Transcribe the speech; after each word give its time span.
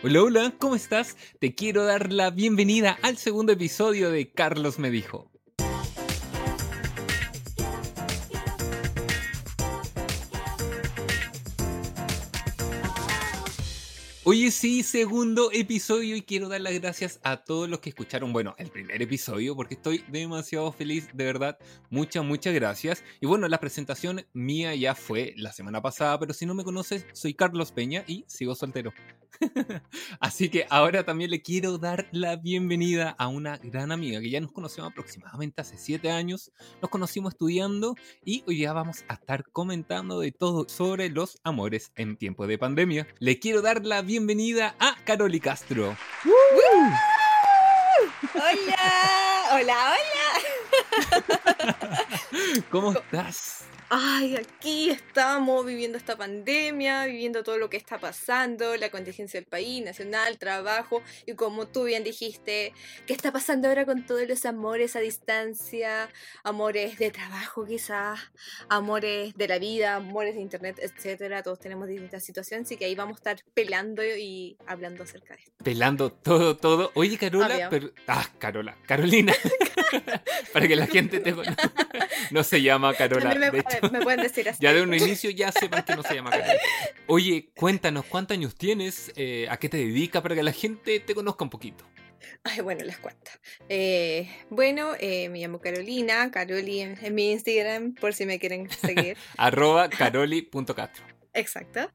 Hola, 0.00 0.22
hola, 0.22 0.54
¿cómo 0.58 0.76
estás? 0.76 1.16
Te 1.40 1.56
quiero 1.56 1.84
dar 1.84 2.12
la 2.12 2.30
bienvenida 2.30 2.96
al 3.02 3.16
segundo 3.16 3.50
episodio 3.50 4.12
de 4.12 4.30
Carlos 4.30 4.78
me 4.78 4.92
dijo. 4.92 5.28
Oye, 14.22 14.52
sí, 14.52 14.84
segundo 14.84 15.50
episodio 15.52 16.14
y 16.14 16.22
quiero 16.22 16.48
dar 16.48 16.60
las 16.60 16.74
gracias 16.74 17.18
a 17.24 17.38
todos 17.38 17.68
los 17.68 17.80
que 17.80 17.88
escucharon, 17.88 18.32
bueno, 18.32 18.54
el 18.58 18.70
primer 18.70 19.02
episodio, 19.02 19.56
porque 19.56 19.74
estoy 19.74 20.04
demasiado 20.06 20.70
feliz, 20.70 21.08
de 21.12 21.24
verdad. 21.24 21.58
Muchas, 21.90 22.24
muchas 22.24 22.54
gracias. 22.54 23.02
Y 23.20 23.26
bueno, 23.26 23.48
la 23.48 23.58
presentación 23.58 24.24
mía 24.32 24.76
ya 24.76 24.94
fue 24.94 25.34
la 25.36 25.52
semana 25.52 25.82
pasada, 25.82 26.20
pero 26.20 26.34
si 26.34 26.46
no 26.46 26.54
me 26.54 26.62
conoces, 26.62 27.04
soy 27.14 27.34
Carlos 27.34 27.72
Peña 27.72 28.04
y 28.06 28.24
sigo 28.28 28.54
soltero. 28.54 28.92
Así 30.20 30.48
que 30.48 30.66
ahora 30.70 31.04
también 31.04 31.30
le 31.30 31.42
quiero 31.42 31.78
dar 31.78 32.08
la 32.12 32.36
bienvenida 32.36 33.14
a 33.18 33.28
una 33.28 33.58
gran 33.58 33.92
amiga 33.92 34.20
que 34.20 34.30
ya 34.30 34.40
nos 34.40 34.52
conocemos 34.52 34.90
aproximadamente 34.90 35.60
hace 35.60 35.78
7 35.78 36.10
años. 36.10 36.52
Nos 36.82 36.90
conocimos 36.90 37.34
estudiando 37.34 37.94
y 38.24 38.42
hoy 38.46 38.58
ya 38.58 38.72
vamos 38.72 39.04
a 39.08 39.14
estar 39.14 39.44
comentando 39.50 40.20
de 40.20 40.32
todo 40.32 40.68
sobre 40.68 41.08
los 41.10 41.38
amores 41.44 41.92
en 41.96 42.16
tiempo 42.16 42.46
de 42.46 42.58
pandemia. 42.58 43.06
Le 43.18 43.38
quiero 43.38 43.62
dar 43.62 43.84
la 43.84 44.02
bienvenida 44.02 44.74
a 44.78 44.96
Caroli 45.04 45.40
Castro. 45.40 45.96
Hola, 48.34 49.42
hola, 49.52 49.94
hola. 49.94 50.28
¿Cómo 52.70 52.92
estás? 52.92 53.64
Ay, 53.90 54.36
aquí 54.36 54.90
estamos 54.90 55.64
viviendo 55.64 55.96
esta 55.98 56.16
pandemia, 56.16 57.06
viviendo 57.06 57.42
todo 57.42 57.58
lo 57.58 57.70
que 57.70 57.76
está 57.76 57.98
pasando, 57.98 58.76
la 58.76 58.90
contingencia 58.90 59.40
del 59.40 59.48
país, 59.48 59.84
nacional, 59.84 60.38
trabajo, 60.38 61.02
y 61.26 61.34
como 61.34 61.66
tú 61.66 61.84
bien 61.84 62.04
dijiste, 62.04 62.72
¿qué 63.06 63.12
está 63.12 63.32
pasando 63.32 63.68
ahora 63.68 63.86
con 63.86 64.04
todos 64.04 64.26
los 64.28 64.44
amores 64.44 64.96
a 64.96 65.00
distancia? 65.00 66.08
Amores 66.44 66.98
de 66.98 67.10
trabajo 67.10 67.66
quizás, 67.66 68.20
amores 68.68 69.34
de 69.34 69.48
la 69.48 69.58
vida, 69.58 69.96
amores 69.96 70.34
de 70.34 70.40
internet, 70.40 70.78
etcétera. 70.80 71.42
Todos 71.42 71.58
tenemos 71.58 71.88
distintas 71.88 72.24
situaciones, 72.24 72.66
así 72.66 72.76
que 72.76 72.84
ahí 72.84 72.94
vamos 72.94 73.16
a 73.16 73.18
estar 73.18 73.44
pelando 73.54 74.04
y 74.04 74.56
hablando 74.66 75.04
acerca 75.04 75.34
de 75.34 75.42
esto. 75.42 75.64
Pelando 75.64 76.12
todo, 76.12 76.56
todo. 76.56 76.90
Oye, 76.94 77.16
Carola, 77.16 77.68
pero... 77.70 77.90
ah, 78.06 78.26
Carola, 78.38 78.76
Carolina. 78.86 79.32
Para 80.52 80.68
que 80.68 80.76
la 80.76 80.86
gente 80.86 81.20
te 81.20 81.34
no 82.30 82.44
se 82.44 82.62
llama 82.62 82.94
Carola. 82.94 83.34
Me 83.90 84.00
pueden 84.00 84.22
decir 84.22 84.48
así. 84.48 84.58
Ya 84.62 84.72
de 84.72 84.82
un 84.82 84.94
inicio 84.94 85.30
ya 85.30 85.52
sepan 85.52 85.84
que 85.84 85.96
no 85.96 86.02
se 86.02 86.14
llama 86.14 86.30
Carolina. 86.30 86.58
Oye, 87.06 87.50
cuéntanos, 87.54 88.04
¿cuántos 88.06 88.36
años 88.36 88.54
tienes? 88.54 89.12
Eh, 89.16 89.46
¿A 89.50 89.56
qué 89.58 89.68
te 89.68 89.78
dedicas? 89.78 90.22
Para 90.22 90.34
que 90.34 90.42
la 90.42 90.52
gente 90.52 91.00
te 91.00 91.14
conozca 91.14 91.44
un 91.44 91.50
poquito. 91.50 91.84
Ay, 92.44 92.60
bueno, 92.60 92.84
les 92.84 92.98
cuento. 92.98 93.30
Eh, 93.68 94.28
bueno, 94.50 94.92
eh, 94.98 95.28
me 95.28 95.38
llamo 95.40 95.60
Carolina, 95.60 96.30
Caroli 96.30 96.80
en, 96.80 97.14
mi 97.14 97.32
Instagram, 97.32 97.94
por 97.94 98.14
si 98.14 98.26
me 98.26 98.38
quieren 98.38 98.70
seguir. 98.70 99.16
Arroba 99.36 99.88
caroli.castro. 99.88 101.04
Exacto. 101.34 101.90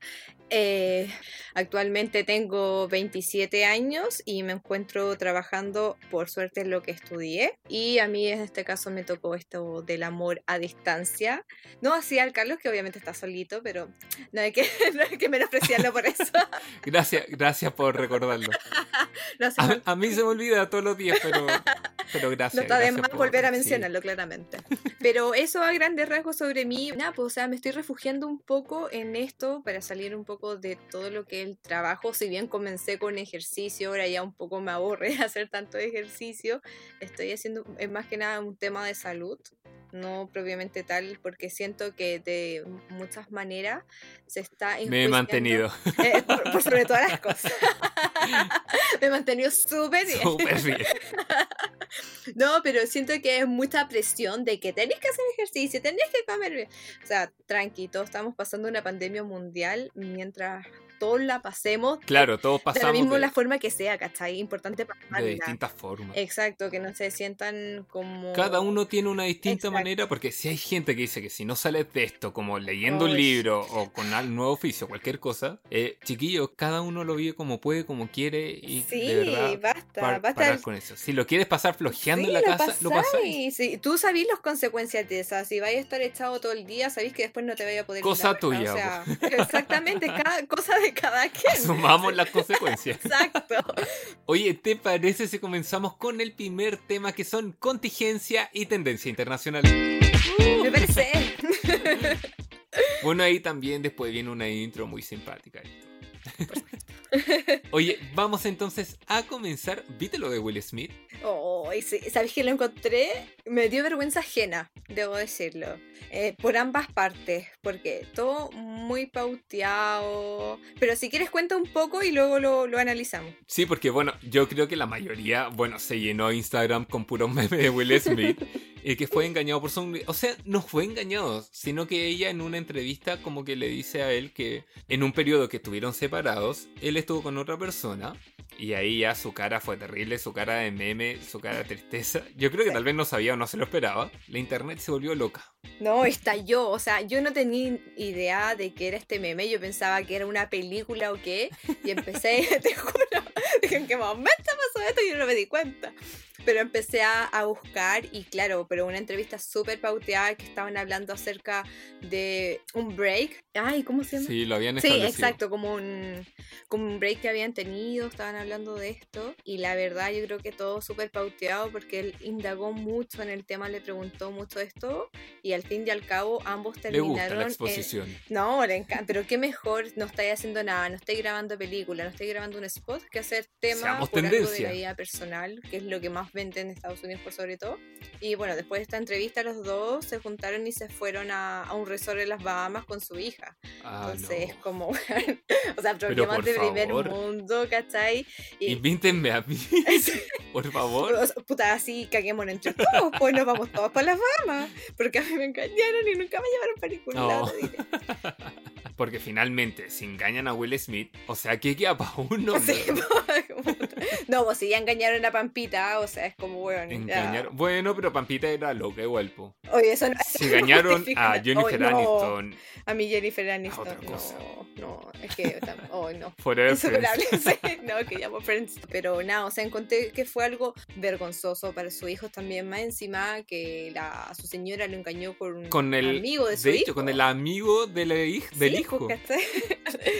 Eh, 0.55 1.09
actualmente 1.55 2.23
tengo 2.23 2.87
27 2.87 3.65
años 3.65 4.21
y 4.23 4.43
me 4.43 4.53
encuentro 4.53 5.17
trabajando, 5.17 5.97
por 6.11 6.29
suerte, 6.29 6.61
en 6.61 6.69
lo 6.69 6.83
que 6.83 6.91
estudié. 6.91 7.57
Y 7.67 7.97
a 7.97 8.07
mí 8.07 8.27
en 8.27 8.39
este 8.39 8.63
caso 8.63 8.91
me 8.91 9.03
tocó 9.03 9.33
esto 9.33 9.81
del 9.81 10.03
amor 10.03 10.43
a 10.45 10.59
distancia. 10.59 11.43
No 11.81 11.95
así 11.95 12.19
al 12.19 12.33
Carlos, 12.33 12.59
que 12.61 12.69
obviamente 12.69 12.99
está 12.99 13.15
solito, 13.15 13.63
pero 13.63 13.89
no 14.31 14.41
hay 14.41 14.51
que, 14.51 14.61
no 14.93 15.01
hay 15.01 15.17
que 15.17 15.27
menospreciarlo 15.27 15.91
por 15.91 16.05
eso. 16.05 16.23
gracias, 16.83 17.25
gracias 17.29 17.73
por 17.73 17.99
recordarlo. 17.99 18.51
a, 19.85 19.95
mí 19.95 20.11
se 20.11 20.17
me 20.17 20.29
olvida 20.29 20.69
todos 20.69 20.83
los 20.83 20.95
días, 20.95 21.17
pero, 21.23 21.47
pero 22.11 22.29
gracias. 22.29 22.55
No 22.55 22.61
está 22.61 22.79
de 22.79 22.91
más 22.91 23.11
volver 23.11 23.45
a 23.45 23.51
mencionarlo, 23.51 24.01
claramente. 24.01 24.57
Pero 24.99 25.33
eso 25.33 25.61
a 25.61 25.71
grandes 25.71 26.09
rasgos 26.09 26.37
sobre 26.37 26.65
mí, 26.65 26.91
nada, 26.95 27.11
pues 27.13 27.25
o 27.27 27.29
sea, 27.29 27.47
me 27.47 27.55
estoy 27.55 27.71
refugiando 27.71 28.27
un 28.27 28.39
poco 28.39 28.89
en 28.91 29.15
esto 29.15 29.61
para 29.63 29.81
salir 29.81 30.15
un 30.15 30.25
poco 30.25 30.57
de 30.57 30.75
todo 30.75 31.09
lo 31.09 31.25
que 31.25 31.41
es 31.41 31.47
el 31.47 31.57
trabajo. 31.57 32.13
Si 32.13 32.27
bien 32.29 32.47
comencé 32.47 32.99
con 32.99 33.17
ejercicio, 33.17 33.89
ahora 33.89 34.07
ya 34.07 34.23
un 34.23 34.33
poco 34.33 34.59
me 34.61 34.71
aburre 34.71 35.17
hacer 35.23 35.49
tanto 35.49 35.77
ejercicio. 35.77 36.61
Estoy 36.99 37.31
haciendo, 37.31 37.65
es 37.77 37.89
más 37.89 38.07
que 38.07 38.17
nada 38.17 38.39
un 38.39 38.55
tema 38.55 38.85
de 38.85 38.95
salud, 38.95 39.39
no 39.93 40.29
propiamente 40.31 40.83
tal, 40.83 41.19
porque 41.21 41.49
siento 41.49 41.95
que 41.95 42.19
de 42.19 42.65
muchas 42.89 43.31
maneras 43.31 43.83
se 44.27 44.41
está... 44.41 44.77
Me 44.87 45.05
he 45.05 45.07
mantenido. 45.07 45.71
Eh, 46.03 46.23
por, 46.23 46.61
sobre 46.61 46.85
todas 46.85 47.09
las 47.09 47.19
cosas. 47.19 47.53
me 49.01 49.07
he 49.07 49.09
mantenido 49.09 49.51
súper 49.51 50.05
bien. 50.05 50.21
Súper 50.21 50.61
bien. 50.61 50.77
No, 52.35 52.61
pero 52.63 52.87
siento 52.87 53.13
que 53.21 53.39
es 53.39 53.47
mucha 53.47 53.87
presión 53.87 54.45
de 54.45 54.59
que 54.59 54.73
tenés 54.73 54.99
que 54.99 55.09
hacer 55.09 55.23
ejercicio, 55.33 55.81
tenés 55.81 56.09
que 56.11 56.25
comer 56.25 56.53
bien. 56.53 56.69
O 57.03 57.05
sea, 57.05 57.31
tranqui, 57.45 57.87
todos 57.87 58.05
estamos 58.05 58.33
pasando 58.35 58.67
una 58.67 58.81
pandemia 58.81 59.23
mundial 59.23 59.91
mientras 59.93 60.65
todos 61.03 61.19
la 61.19 61.41
pasemos. 61.41 61.99
Claro, 62.05 62.37
todos 62.37 62.61
pasamos. 62.61 62.87
De 62.87 62.93
la 62.93 63.01
misma 63.03 63.19
la 63.19 63.29
forma 63.29 63.59
que 63.59 63.69
sea, 63.69 63.97
¿cachai? 63.97 64.39
Importante 64.39 64.85
para 64.85 65.21
De 65.21 65.31
distintas 65.31 65.73
formas. 65.73 66.15
Exacto, 66.15 66.69
que 66.69 66.79
no 66.79 66.95
se 66.95 67.11
sientan 67.11 67.85
como. 67.89 68.31
Cada 68.31 68.61
uno 68.61 68.87
tiene 68.87 69.09
una 69.09 69.23
distinta 69.23 69.69
manera, 69.69 70.07
porque 70.07 70.31
si 70.31 70.47
hay 70.47 70.55
gente 70.55 70.95
que 70.95 71.01
dice 71.01 71.21
que 71.21 71.29
si 71.29 71.43
no 71.43 71.57
sales 71.57 71.91
de 71.91 72.05
esto, 72.05 72.31
como 72.31 72.57
leyendo 72.57 73.03
un 73.03 73.17
libro 73.17 73.59
o 73.59 73.91
con 73.91 74.13
un 74.13 74.35
nuevo 74.35 74.53
oficio, 74.53 74.87
cualquier 74.87 75.19
cosa, 75.19 75.59
eh, 75.69 75.97
chiquillos, 76.05 76.51
cada 76.55 76.81
uno 76.81 77.03
lo 77.03 77.15
vive 77.15 77.35
como 77.35 77.59
puede, 77.59 77.85
como 77.85 78.07
quiere 78.07 78.51
y 78.51 78.85
sí, 78.87 79.01
de 79.01 79.25
verdad, 79.25 79.59
basta, 79.61 80.19
basta. 80.19 80.57
con 80.61 80.75
eso. 80.75 80.95
Si 80.95 81.11
lo 81.11 81.27
quieres 81.27 81.47
pasar 81.47 81.75
flojeando 81.75 82.29
en 82.29 82.33
la 82.33 82.43
casa, 82.43 82.77
lo 82.79 82.91
pasáis. 82.91 83.57
Sí, 83.57 83.77
tú 83.77 83.97
sabés 83.97 84.25
las 84.29 84.39
consecuencias 84.39 85.09
de 85.09 85.19
esas. 85.19 85.49
Si 85.49 85.59
vais 85.59 85.75
a 85.75 85.79
estar 85.81 86.01
echado 86.01 86.39
todo 86.39 86.53
el 86.53 86.65
día, 86.65 86.89
sabéis 86.89 87.11
que 87.11 87.23
después 87.23 87.45
no 87.45 87.55
te 87.55 87.65
vaya 87.65 87.81
a 87.81 87.85
poder. 87.85 88.01
Cosa 88.01 88.35
tuya. 88.35 88.71
O 88.71 88.75
sea, 88.77 89.03
exactamente, 89.31 90.07
cada 90.07 90.45
cosa 90.47 90.79
de 90.79 90.92
cada 90.93 91.29
quien. 91.29 91.53
Asumamos 91.53 92.15
las 92.15 92.29
consecuencias. 92.29 92.99
Exacto. 93.03 93.55
Oye, 94.25 94.53
¿te 94.53 94.75
parece 94.75 95.27
si 95.27 95.39
comenzamos 95.39 95.95
con 95.97 96.21
el 96.21 96.33
primer 96.33 96.77
tema 96.77 97.11
que 97.11 97.23
son 97.23 97.51
contingencia 97.53 98.49
y 98.53 98.65
tendencia 98.65 99.09
internacional? 99.09 99.63
me 99.63 100.71
parece. 100.71 101.35
bueno, 103.03 103.23
ahí 103.23 103.39
también 103.39 103.81
después 103.81 104.11
viene 104.11 104.29
una 104.29 104.47
intro 104.47 104.87
muy 104.87 105.01
simpática. 105.01 105.61
Oye, 107.71 107.99
vamos 108.15 108.45
entonces 108.45 108.97
a 109.07 109.23
comenzar. 109.23 109.83
¿Viste 109.97 110.17
lo 110.17 110.29
de 110.29 110.39
Will 110.39 110.61
Smith? 110.61 110.91
Oh, 111.23 111.69
sí. 111.81 111.99
¿Sabes 112.09 112.33
que 112.33 112.43
lo 112.43 112.51
encontré? 112.51 113.09
Me 113.45 113.69
dio 113.69 113.83
vergüenza 113.83 114.19
ajena, 114.21 114.71
debo 114.87 115.15
decirlo. 115.15 115.77
Eh, 116.11 116.35
por 116.41 116.57
ambas 116.57 116.91
partes, 116.91 117.47
porque 117.61 118.05
todo 118.13 118.51
muy 118.51 119.05
pauteado. 119.07 120.59
Pero 120.79 120.95
si 120.95 121.09
quieres 121.09 121.29
cuenta 121.29 121.57
un 121.57 121.65
poco 121.65 122.03
y 122.03 122.11
luego 122.11 122.39
lo, 122.39 122.67
lo 122.67 122.77
analizamos. 122.77 123.33
Sí, 123.47 123.65
porque 123.65 123.89
bueno, 123.89 124.13
yo 124.21 124.47
creo 124.47 124.67
que 124.67 124.75
la 124.75 124.85
mayoría, 124.85 125.47
bueno, 125.47 125.79
se 125.79 125.99
llenó 125.99 126.31
Instagram 126.31 126.85
con 126.85 127.05
puro 127.05 127.27
meme 127.27 127.57
de 127.57 127.69
Will 127.69 127.99
Smith. 127.99 128.41
y 128.83 128.95
que 128.95 129.07
fue 129.07 129.25
engañado 129.25 129.61
por 129.61 129.71
su... 129.71 130.01
O 130.07 130.13
sea, 130.13 130.35
no 130.45 130.61
fue 130.61 130.83
engañado, 130.83 131.45
sino 131.51 131.87
que 131.87 132.07
ella 132.07 132.29
en 132.29 132.41
una 132.41 132.57
entrevista 132.57 133.21
como 133.21 133.43
que 133.43 133.55
le 133.55 133.67
dice 133.67 134.03
a 134.03 134.11
él 134.11 134.33
que 134.33 134.65
en 134.89 135.03
un 135.03 135.13
periodo 135.13 135.49
que 135.49 135.57
estuvieron 135.57 135.93
separados, 135.93 136.67
él 136.81 136.97
estuvo 136.97 137.23
con 137.23 137.37
otra 137.37 137.57
persona 137.57 138.13
y 138.57 138.73
ahí 138.73 138.99
ya 138.99 139.15
su 139.15 139.33
cara 139.33 139.59
fue 139.59 139.77
terrible, 139.77 140.17
su 140.19 140.33
cara 140.33 140.57
de 140.57 140.71
meme, 140.71 141.19
su 141.21 141.39
cara 141.39 141.59
de 141.59 141.63
tristeza. 141.63 142.23
Yo 142.35 142.51
creo 142.51 142.65
que 142.65 142.71
tal 142.71 142.83
vez 142.83 142.95
no 142.95 143.05
sabía 143.05 143.33
o 143.33 143.37
no 143.37 143.47
se 143.47 143.57
lo 143.57 143.63
esperaba. 143.63 144.11
La 144.27 144.39
internet 144.39 144.79
se 144.79 144.91
volvió 144.91 145.15
loca. 145.15 145.53
No, 145.79 146.05
estalló. 146.05 146.69
O 146.69 146.79
sea, 146.79 147.01
yo 147.01 147.21
no 147.21 147.33
tenía 147.33 147.79
idea 147.97 148.55
de 148.55 148.73
que 148.73 148.89
era 148.89 148.97
este 148.97 149.19
meme. 149.19 149.49
Yo 149.49 149.59
pensaba 149.59 150.03
que 150.03 150.15
era 150.15 150.25
una 150.25 150.49
película 150.49 151.11
o 151.11 151.21
qué. 151.21 151.49
Y 151.83 151.91
empecé, 151.91 152.47
te 152.61 152.75
juro, 152.75 153.23
¿en 153.61 153.87
qué 153.87 153.97
momento 153.97 154.43
pasó 154.45 154.87
esto? 154.87 155.01
Y 155.01 155.11
yo 155.11 155.17
no 155.17 155.25
me 155.25 155.35
di 155.35 155.47
cuenta. 155.47 155.93
Pero 156.45 156.59
empecé 156.59 157.01
a, 157.01 157.25
a 157.25 157.45
buscar 157.45 158.05
y 158.11 158.23
claro, 158.25 158.67
pero 158.67 158.85
una 158.85 158.97
entrevista 158.97 159.37
súper 159.39 159.79
pauteada 159.79 160.35
que 160.35 160.45
estaban 160.45 160.77
hablando 160.77 161.13
acerca 161.13 161.63
de 162.01 162.61
un 162.73 162.95
break. 162.95 163.43
Ay, 163.53 163.83
¿cómo 163.83 164.03
se 164.03 164.17
llama? 164.17 164.27
Sí, 164.27 164.45
lo 164.45 164.55
habían 164.55 164.79
Sí, 164.81 165.01
exacto, 165.01 165.49
como 165.49 165.73
un, 165.75 166.25
como 166.67 166.85
un 166.85 166.99
break 166.99 167.21
que 167.21 167.29
habían 167.29 167.53
tenido, 167.53 168.07
estaban 168.07 168.35
hablando 168.35 168.75
de 168.75 168.89
esto 168.89 169.35
y 169.43 169.57
la 169.59 169.75
verdad 169.75 170.11
yo 170.11 170.23
creo 170.25 170.39
que 170.39 170.51
todo 170.51 170.81
súper 170.81 171.11
pauteado 171.11 171.71
porque 171.71 171.99
él 171.99 172.15
indagó 172.21 172.71
mucho 172.73 173.21
en 173.21 173.29
el 173.29 173.45
tema, 173.45 173.69
le 173.69 173.81
preguntó 173.81 174.31
mucho 174.31 174.59
de 174.59 174.65
esto 174.65 175.09
y 175.43 175.53
al 175.53 175.63
fin 175.63 175.83
y 175.87 175.91
al 175.91 176.05
cabo 176.05 176.41
ambos 176.45 176.75
Le 176.83 176.99
gusta 176.99 177.27
terminaron... 177.27 177.37
la 177.37 177.43
en- 177.43 177.49
exposición. 177.49 178.17
no, 178.29 178.65
le 178.65 178.75
encanta, 178.77 179.05
pero 179.05 179.25
qué 179.27 179.37
mejor, 179.37 179.85
no 179.95 180.05
estáis 180.05 180.33
haciendo 180.33 180.63
nada, 180.63 180.89
no 180.89 180.95
estáis 180.95 181.19
grabando 181.19 181.57
película, 181.57 182.03
no 182.03 182.09
estáis 182.09 182.29
grabando 182.31 182.57
un 182.57 182.63
spot 182.65 183.03
que 183.11 183.19
hacer 183.19 183.45
tema 183.59 183.81
Seamos 183.81 184.09
por 184.09 184.25
algo 184.25 184.49
de 184.49 184.59
la 184.61 184.71
vida 184.71 184.95
personal, 184.95 185.61
que 185.69 185.77
es 185.77 185.83
lo 185.83 186.01
que 186.01 186.09
más 186.09 186.32
venden 186.33 186.67
en 186.69 186.75
Estados 186.75 187.01
Unidos 187.03 187.21
por 187.23 187.31
sobre 187.33 187.57
todo. 187.57 187.77
Y 188.19 188.35
bueno, 188.35 188.55
después 188.55 188.79
de 188.79 188.83
esta 188.83 188.97
entrevista 188.97 189.43
los 189.43 189.63
dos 189.63 190.05
se 190.05 190.19
juntaron 190.19 190.65
y 190.67 190.71
se 190.71 190.89
fueron 190.89 191.31
a, 191.31 191.63
a 191.63 191.73
un 191.73 191.85
resort 191.87 192.19
en 192.19 192.29
las 192.29 192.41
Bahamas 192.43 192.85
con 192.85 192.99
su 193.01 193.17
hija. 193.19 193.55
Ah, 193.83 194.09
Entonces 194.11 194.49
es 194.49 194.55
no. 194.55 194.61
como, 194.61 194.87
o 195.77 195.81
sea, 195.81 195.97
problemas 195.97 196.43
de 196.43 196.53
primer 196.55 196.87
favor. 196.87 197.09
mundo, 197.09 197.67
¿cachai? 197.69 198.25
Y, 198.59 198.73
Invítenme 198.73 199.31
a 199.31 199.41
mí, 199.41 199.57
por 200.53 200.71
favor. 200.71 201.15
puta, 201.45 201.73
así 201.73 202.07
caguémonos 202.11 202.53
entre 202.53 202.73
todos, 202.73 203.11
pues 203.19 203.33
nos 203.33 203.45
vamos 203.45 203.71
todos 203.71 203.91
para 203.91 204.07
las 204.13 204.19
Bahamas, 204.45 204.69
porque 204.97 205.19
a 205.19 205.21
mí 205.21 205.33
me 205.35 205.45
engañaron 205.45 206.07
y 206.07 206.17
nunca 206.17 206.39
me 206.41 206.47
llevaron 206.49 206.75
para 206.79 206.93
ningún 206.93 207.13
No. 207.15 207.27
lado. 207.27 207.51
Porque 208.95 209.19
finalmente, 209.19 209.89
si 209.89 210.05
engañan 210.05 210.47
a 210.47 210.53
Will 210.53 210.77
Smith, 210.79 211.15
o 211.27 211.35
sea, 211.35 211.59
¿qué 211.59 211.75
queda 211.75 211.97
para 211.97 212.11
uno? 212.29 212.59
Sí, 212.59 212.73
pues, 213.63 213.72
no, 214.27 214.43
pues 214.45 214.57
si 214.57 214.69
ya 214.69 214.77
engañaron 214.77 215.23
a 215.25 215.31
Pampita, 215.31 215.99
o 215.99 216.07
sea, 216.07 216.25
es 216.25 216.35
como, 216.35 216.63
weón. 216.63 216.89
ya. 216.89 216.95
Engañar... 216.95 217.49
Bueno, 217.51 217.95
pero 217.95 218.11
Pampita 218.13 218.47
era 218.49 218.73
loca 218.73 219.01
igual, 219.01 219.29
po. 219.31 219.55
Oye, 219.71 219.93
eso 219.93 220.07
no 220.09 220.15
engañaron 220.39 221.03
a 221.17 221.33
Jennifer 221.41 221.79
no, 221.79 221.87
Aniston, 221.87 222.55
A 222.85 222.93
mi 222.93 223.07
Jennifer 223.09 223.49
Aniston. 223.51 223.87
otra 223.87 223.95
cosa. 223.97 224.35
No, 224.77 225.01
no, 225.11 225.11
es 225.21 225.35
que. 225.35 225.59
Oh, 225.91 226.11
no. 226.13 226.33
Forever 226.39 226.77
no, 227.83 228.07
que 228.07 228.17
llamo 228.17 228.41
Friends. 228.41 228.79
Pero 228.89 229.21
nada, 229.23 229.45
o 229.45 229.51
sea, 229.51 229.63
encontré 229.63 230.11
que 230.11 230.25
fue 230.25 230.43
algo 230.45 230.73
vergonzoso 230.95 231.73
para 231.73 231.91
su 231.91 232.07
hijo 232.09 232.29
también, 232.29 232.67
más 232.69 232.79
encima 232.81 233.41
que 233.43 233.91
la, 233.93 234.31
su 234.39 234.47
señora 234.47 234.87
lo 234.87 234.95
engañó 234.95 235.37
con 235.37 235.55
un 235.55 235.69
Con 235.69 235.93
el, 235.93 236.17
amigo 236.17 236.47
de 236.47 236.57
su 236.57 236.63
de 236.63 236.75
hijo. 236.75 236.81
hecho, 236.83 236.93
con 236.95 237.09
el 237.09 237.21
amigo 237.21 237.87
de 237.87 238.05
la 238.05 238.15
hij- 238.15 238.49
del 238.55 238.73
Sí, 238.75 238.81
hijo. 238.81 238.99
pues. 239.07 239.19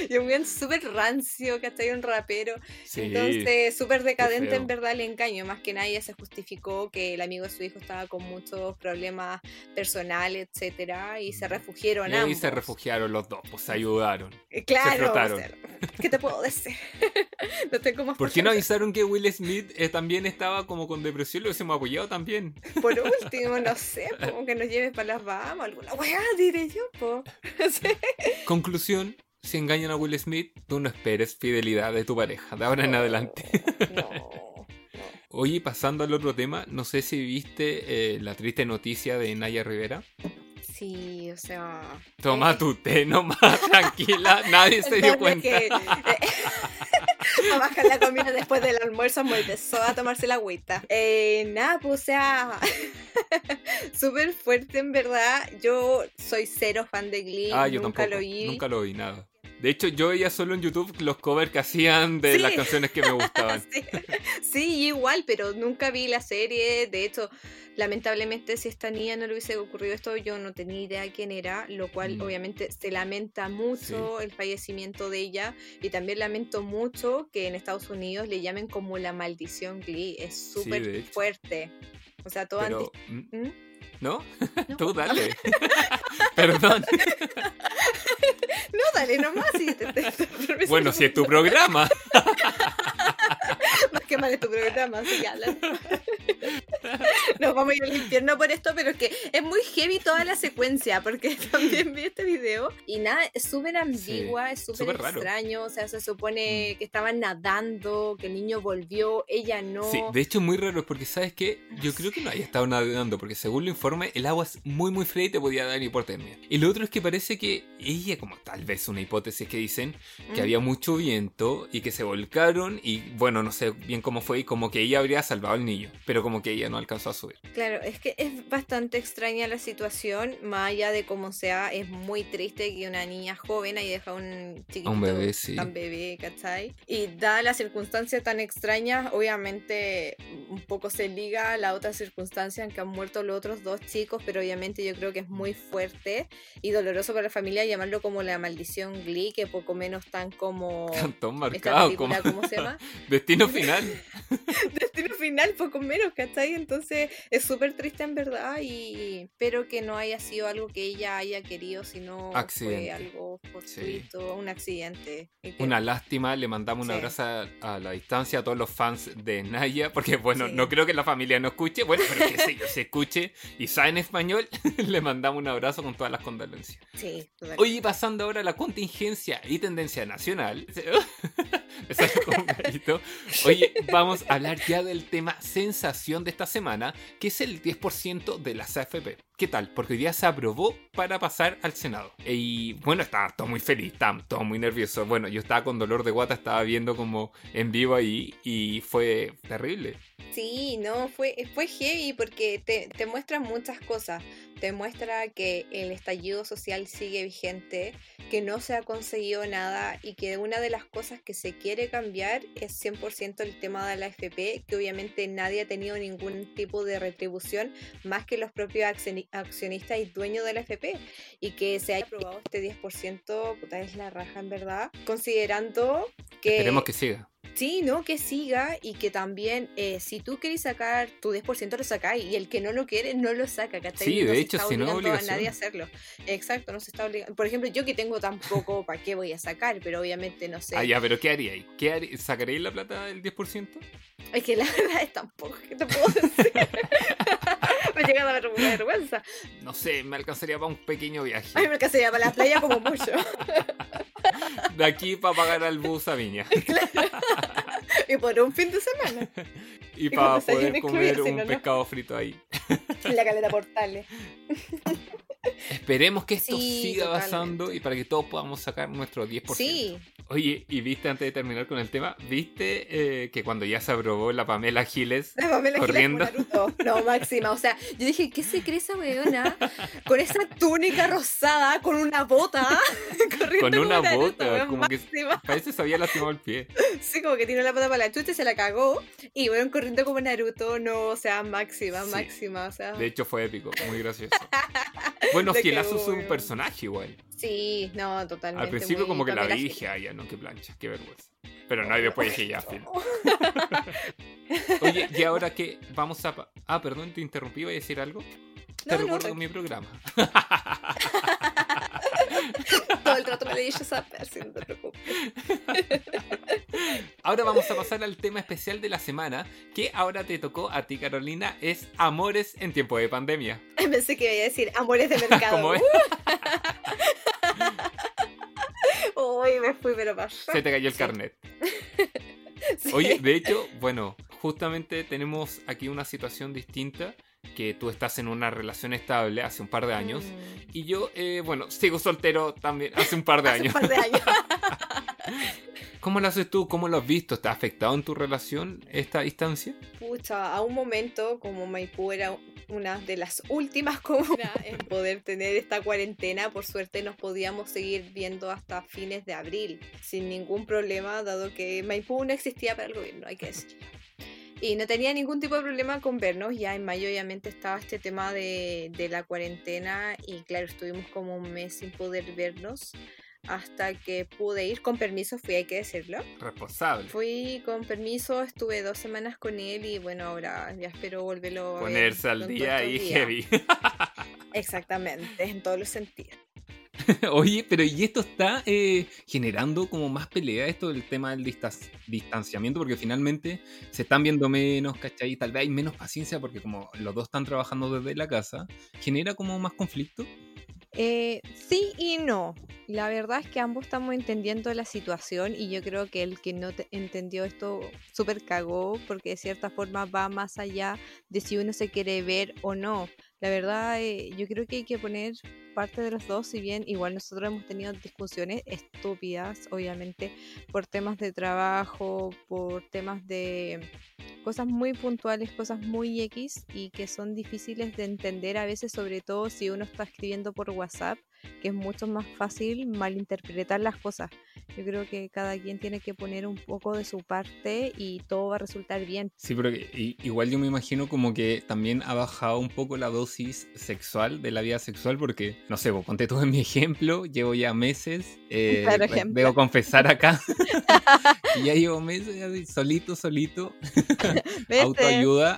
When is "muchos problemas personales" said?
8.24-10.48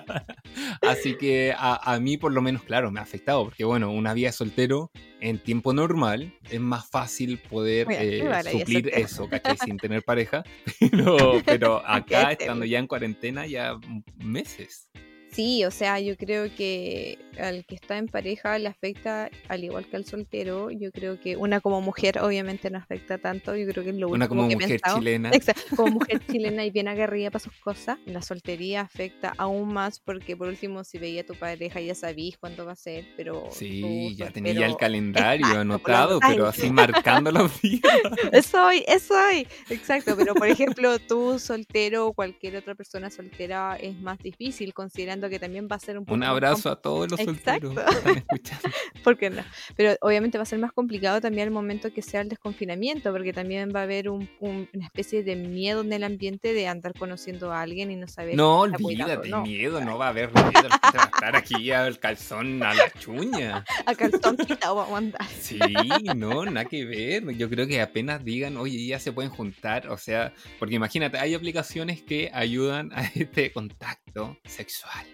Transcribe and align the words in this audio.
Así 0.82 1.16
que 1.16 1.54
a, 1.56 1.92
a 1.92 2.00
mí 2.00 2.16
por 2.16 2.32
lo 2.32 2.40
menos, 2.40 2.62
claro, 2.62 2.90
me 2.90 3.00
ha 3.00 3.02
afectado 3.02 3.44
porque, 3.44 3.64
bueno, 3.64 3.90
una 3.90 4.14
vida 4.14 4.32
soltero 4.32 4.83
en 5.20 5.38
tiempo 5.38 5.72
normal 5.72 6.32
es 6.50 6.60
más 6.60 6.88
fácil 6.88 7.38
poder 7.38 7.86
eh, 7.90 8.22
suplir 8.50 8.90
eso, 8.94 9.28
¿cachai? 9.28 9.56
Sin 9.56 9.76
tener 9.76 10.02
pareja. 10.02 10.44
Pero, 10.80 11.42
pero 11.44 11.82
acá, 11.86 12.32
estando 12.32 12.64
ya 12.64 12.78
en 12.78 12.86
cuarentena, 12.86 13.46
ya 13.46 13.78
meses. 14.16 14.90
Sí, 15.34 15.64
o 15.64 15.70
sea, 15.72 15.98
yo 15.98 16.16
creo 16.16 16.54
que 16.54 17.18
al 17.40 17.64
que 17.66 17.74
está 17.74 17.98
en 17.98 18.06
pareja 18.06 18.56
le 18.60 18.68
afecta 18.68 19.28
al 19.48 19.64
igual 19.64 19.84
que 19.86 19.96
al 19.96 20.04
soltero. 20.04 20.70
Yo 20.70 20.92
creo 20.92 21.18
que 21.18 21.36
una 21.36 21.60
como 21.60 21.80
mujer 21.80 22.20
obviamente 22.20 22.70
no 22.70 22.78
afecta 22.78 23.18
tanto. 23.18 23.56
Yo 23.56 23.66
creo 23.66 23.82
que 23.82 23.90
es 23.90 23.96
lo 23.96 24.06
Una 24.08 24.26
último 24.26 24.42
como 24.42 24.48
que 24.48 24.54
mujer 24.54 24.68
pensado. 24.80 24.98
chilena. 25.00 25.30
Exacto, 25.34 25.74
como 25.74 25.90
mujer 25.94 26.22
chilena 26.30 26.64
y 26.64 26.70
bien 26.70 26.86
aguerrida 26.86 27.32
para 27.32 27.42
sus 27.42 27.52
cosas. 27.54 27.98
La 28.06 28.22
soltería 28.22 28.82
afecta 28.82 29.34
aún 29.36 29.72
más 29.74 29.98
porque 29.98 30.36
por 30.36 30.46
último 30.46 30.84
si 30.84 30.98
veía 30.98 31.22
a 31.22 31.24
tu 31.24 31.34
pareja 31.34 31.80
ya 31.80 31.96
sabís 31.96 32.38
cuándo 32.38 32.64
va 32.64 32.72
a 32.72 32.76
ser, 32.76 33.04
pero 33.16 33.48
Sí, 33.50 33.80
tú 33.80 34.16
ya 34.16 34.30
tenía 34.30 34.52
ya 34.52 34.66
el 34.66 34.76
calendario 34.76 35.46
Exacto, 35.46 35.60
anotado, 35.60 36.20
pero 36.20 36.46
así 36.46 36.70
marcando 36.70 37.32
los 37.32 37.50
días. 37.60 37.82
Eso 38.30 38.66
hoy, 38.66 38.84
eso 38.86 39.14
hoy. 39.14 39.48
Exacto, 39.68 40.14
pero 40.16 40.34
por 40.34 40.46
ejemplo, 40.46 41.00
tú 41.00 41.40
soltero 41.40 42.06
o 42.06 42.12
cualquier 42.12 42.54
otra 42.54 42.76
persona 42.76 43.10
soltera 43.10 43.76
es 43.80 43.98
más 44.00 44.18
difícil, 44.18 44.72
considerando 44.72 45.23
que 45.28 45.38
también 45.38 45.68
va 45.70 45.76
a 45.76 45.78
ser 45.78 45.98
un 45.98 46.04
poco 46.04 46.14
Un 46.14 46.22
abrazo 46.24 46.70
a 46.70 46.76
todos 46.80 47.10
los 47.10 47.20
Exacto. 47.20 47.72
solteros 47.72 47.74
que 47.84 47.98
están 47.98 48.16
escuchando. 48.28 48.68
¿Por 49.02 49.18
qué 49.18 49.30
no? 49.30 49.42
Pero 49.76 49.96
obviamente 50.00 50.38
va 50.38 50.42
a 50.42 50.46
ser 50.46 50.58
más 50.58 50.72
complicado 50.72 51.20
también 51.20 51.48
el 51.48 51.52
momento 51.54 51.92
que 51.92 52.02
sea 52.02 52.20
el 52.20 52.28
desconfinamiento, 52.28 53.12
porque 53.12 53.32
también 53.32 53.72
va 53.74 53.80
a 53.80 53.82
haber 53.84 54.08
un- 54.08 54.28
un- 54.40 54.68
una 54.72 54.86
especie 54.86 55.22
de 55.22 55.36
miedo 55.36 55.82
en 55.82 55.92
el 55.92 56.04
ambiente 56.04 56.52
de 56.52 56.68
andar 56.68 56.92
conociendo 56.98 57.52
a 57.52 57.60
alguien 57.60 57.90
y 57.90 57.96
no 57.96 58.06
saber. 58.08 58.36
No, 58.36 58.60
olvídate, 58.60 59.28
no. 59.28 59.42
miedo, 59.42 59.80
no 59.84 59.98
va 59.98 60.06
a 60.06 60.08
haber 60.10 60.30
miedo. 60.32 60.68
Va 60.94 61.02
a 61.02 61.04
estar 61.04 61.36
aquí 61.36 61.70
al 61.70 61.98
calzón, 61.98 62.62
a 62.62 62.74
la 62.74 62.90
chuña. 62.98 63.64
A 63.86 63.94
calzón 63.94 64.36
quitado 64.36 64.76
vamos 64.76 64.94
a 64.94 64.98
andar. 64.98 65.26
Sí, 65.40 65.58
no, 66.16 66.44
nada 66.46 66.64
que 66.64 66.84
ver. 66.84 67.28
Yo 67.36 67.50
creo 67.50 67.66
que 67.66 67.80
apenas 67.80 68.24
digan, 68.24 68.56
oye, 68.56 68.86
ya 68.86 68.98
se 68.98 69.12
pueden 69.12 69.30
juntar. 69.30 69.88
O 69.88 69.98
sea, 69.98 70.32
porque 70.58 70.74
imagínate, 70.76 71.18
hay 71.18 71.34
aplicaciones 71.34 72.02
que 72.02 72.30
ayudan 72.32 72.90
a 72.94 73.02
este 73.14 73.52
contacto 73.52 74.03
sexual. 74.44 75.06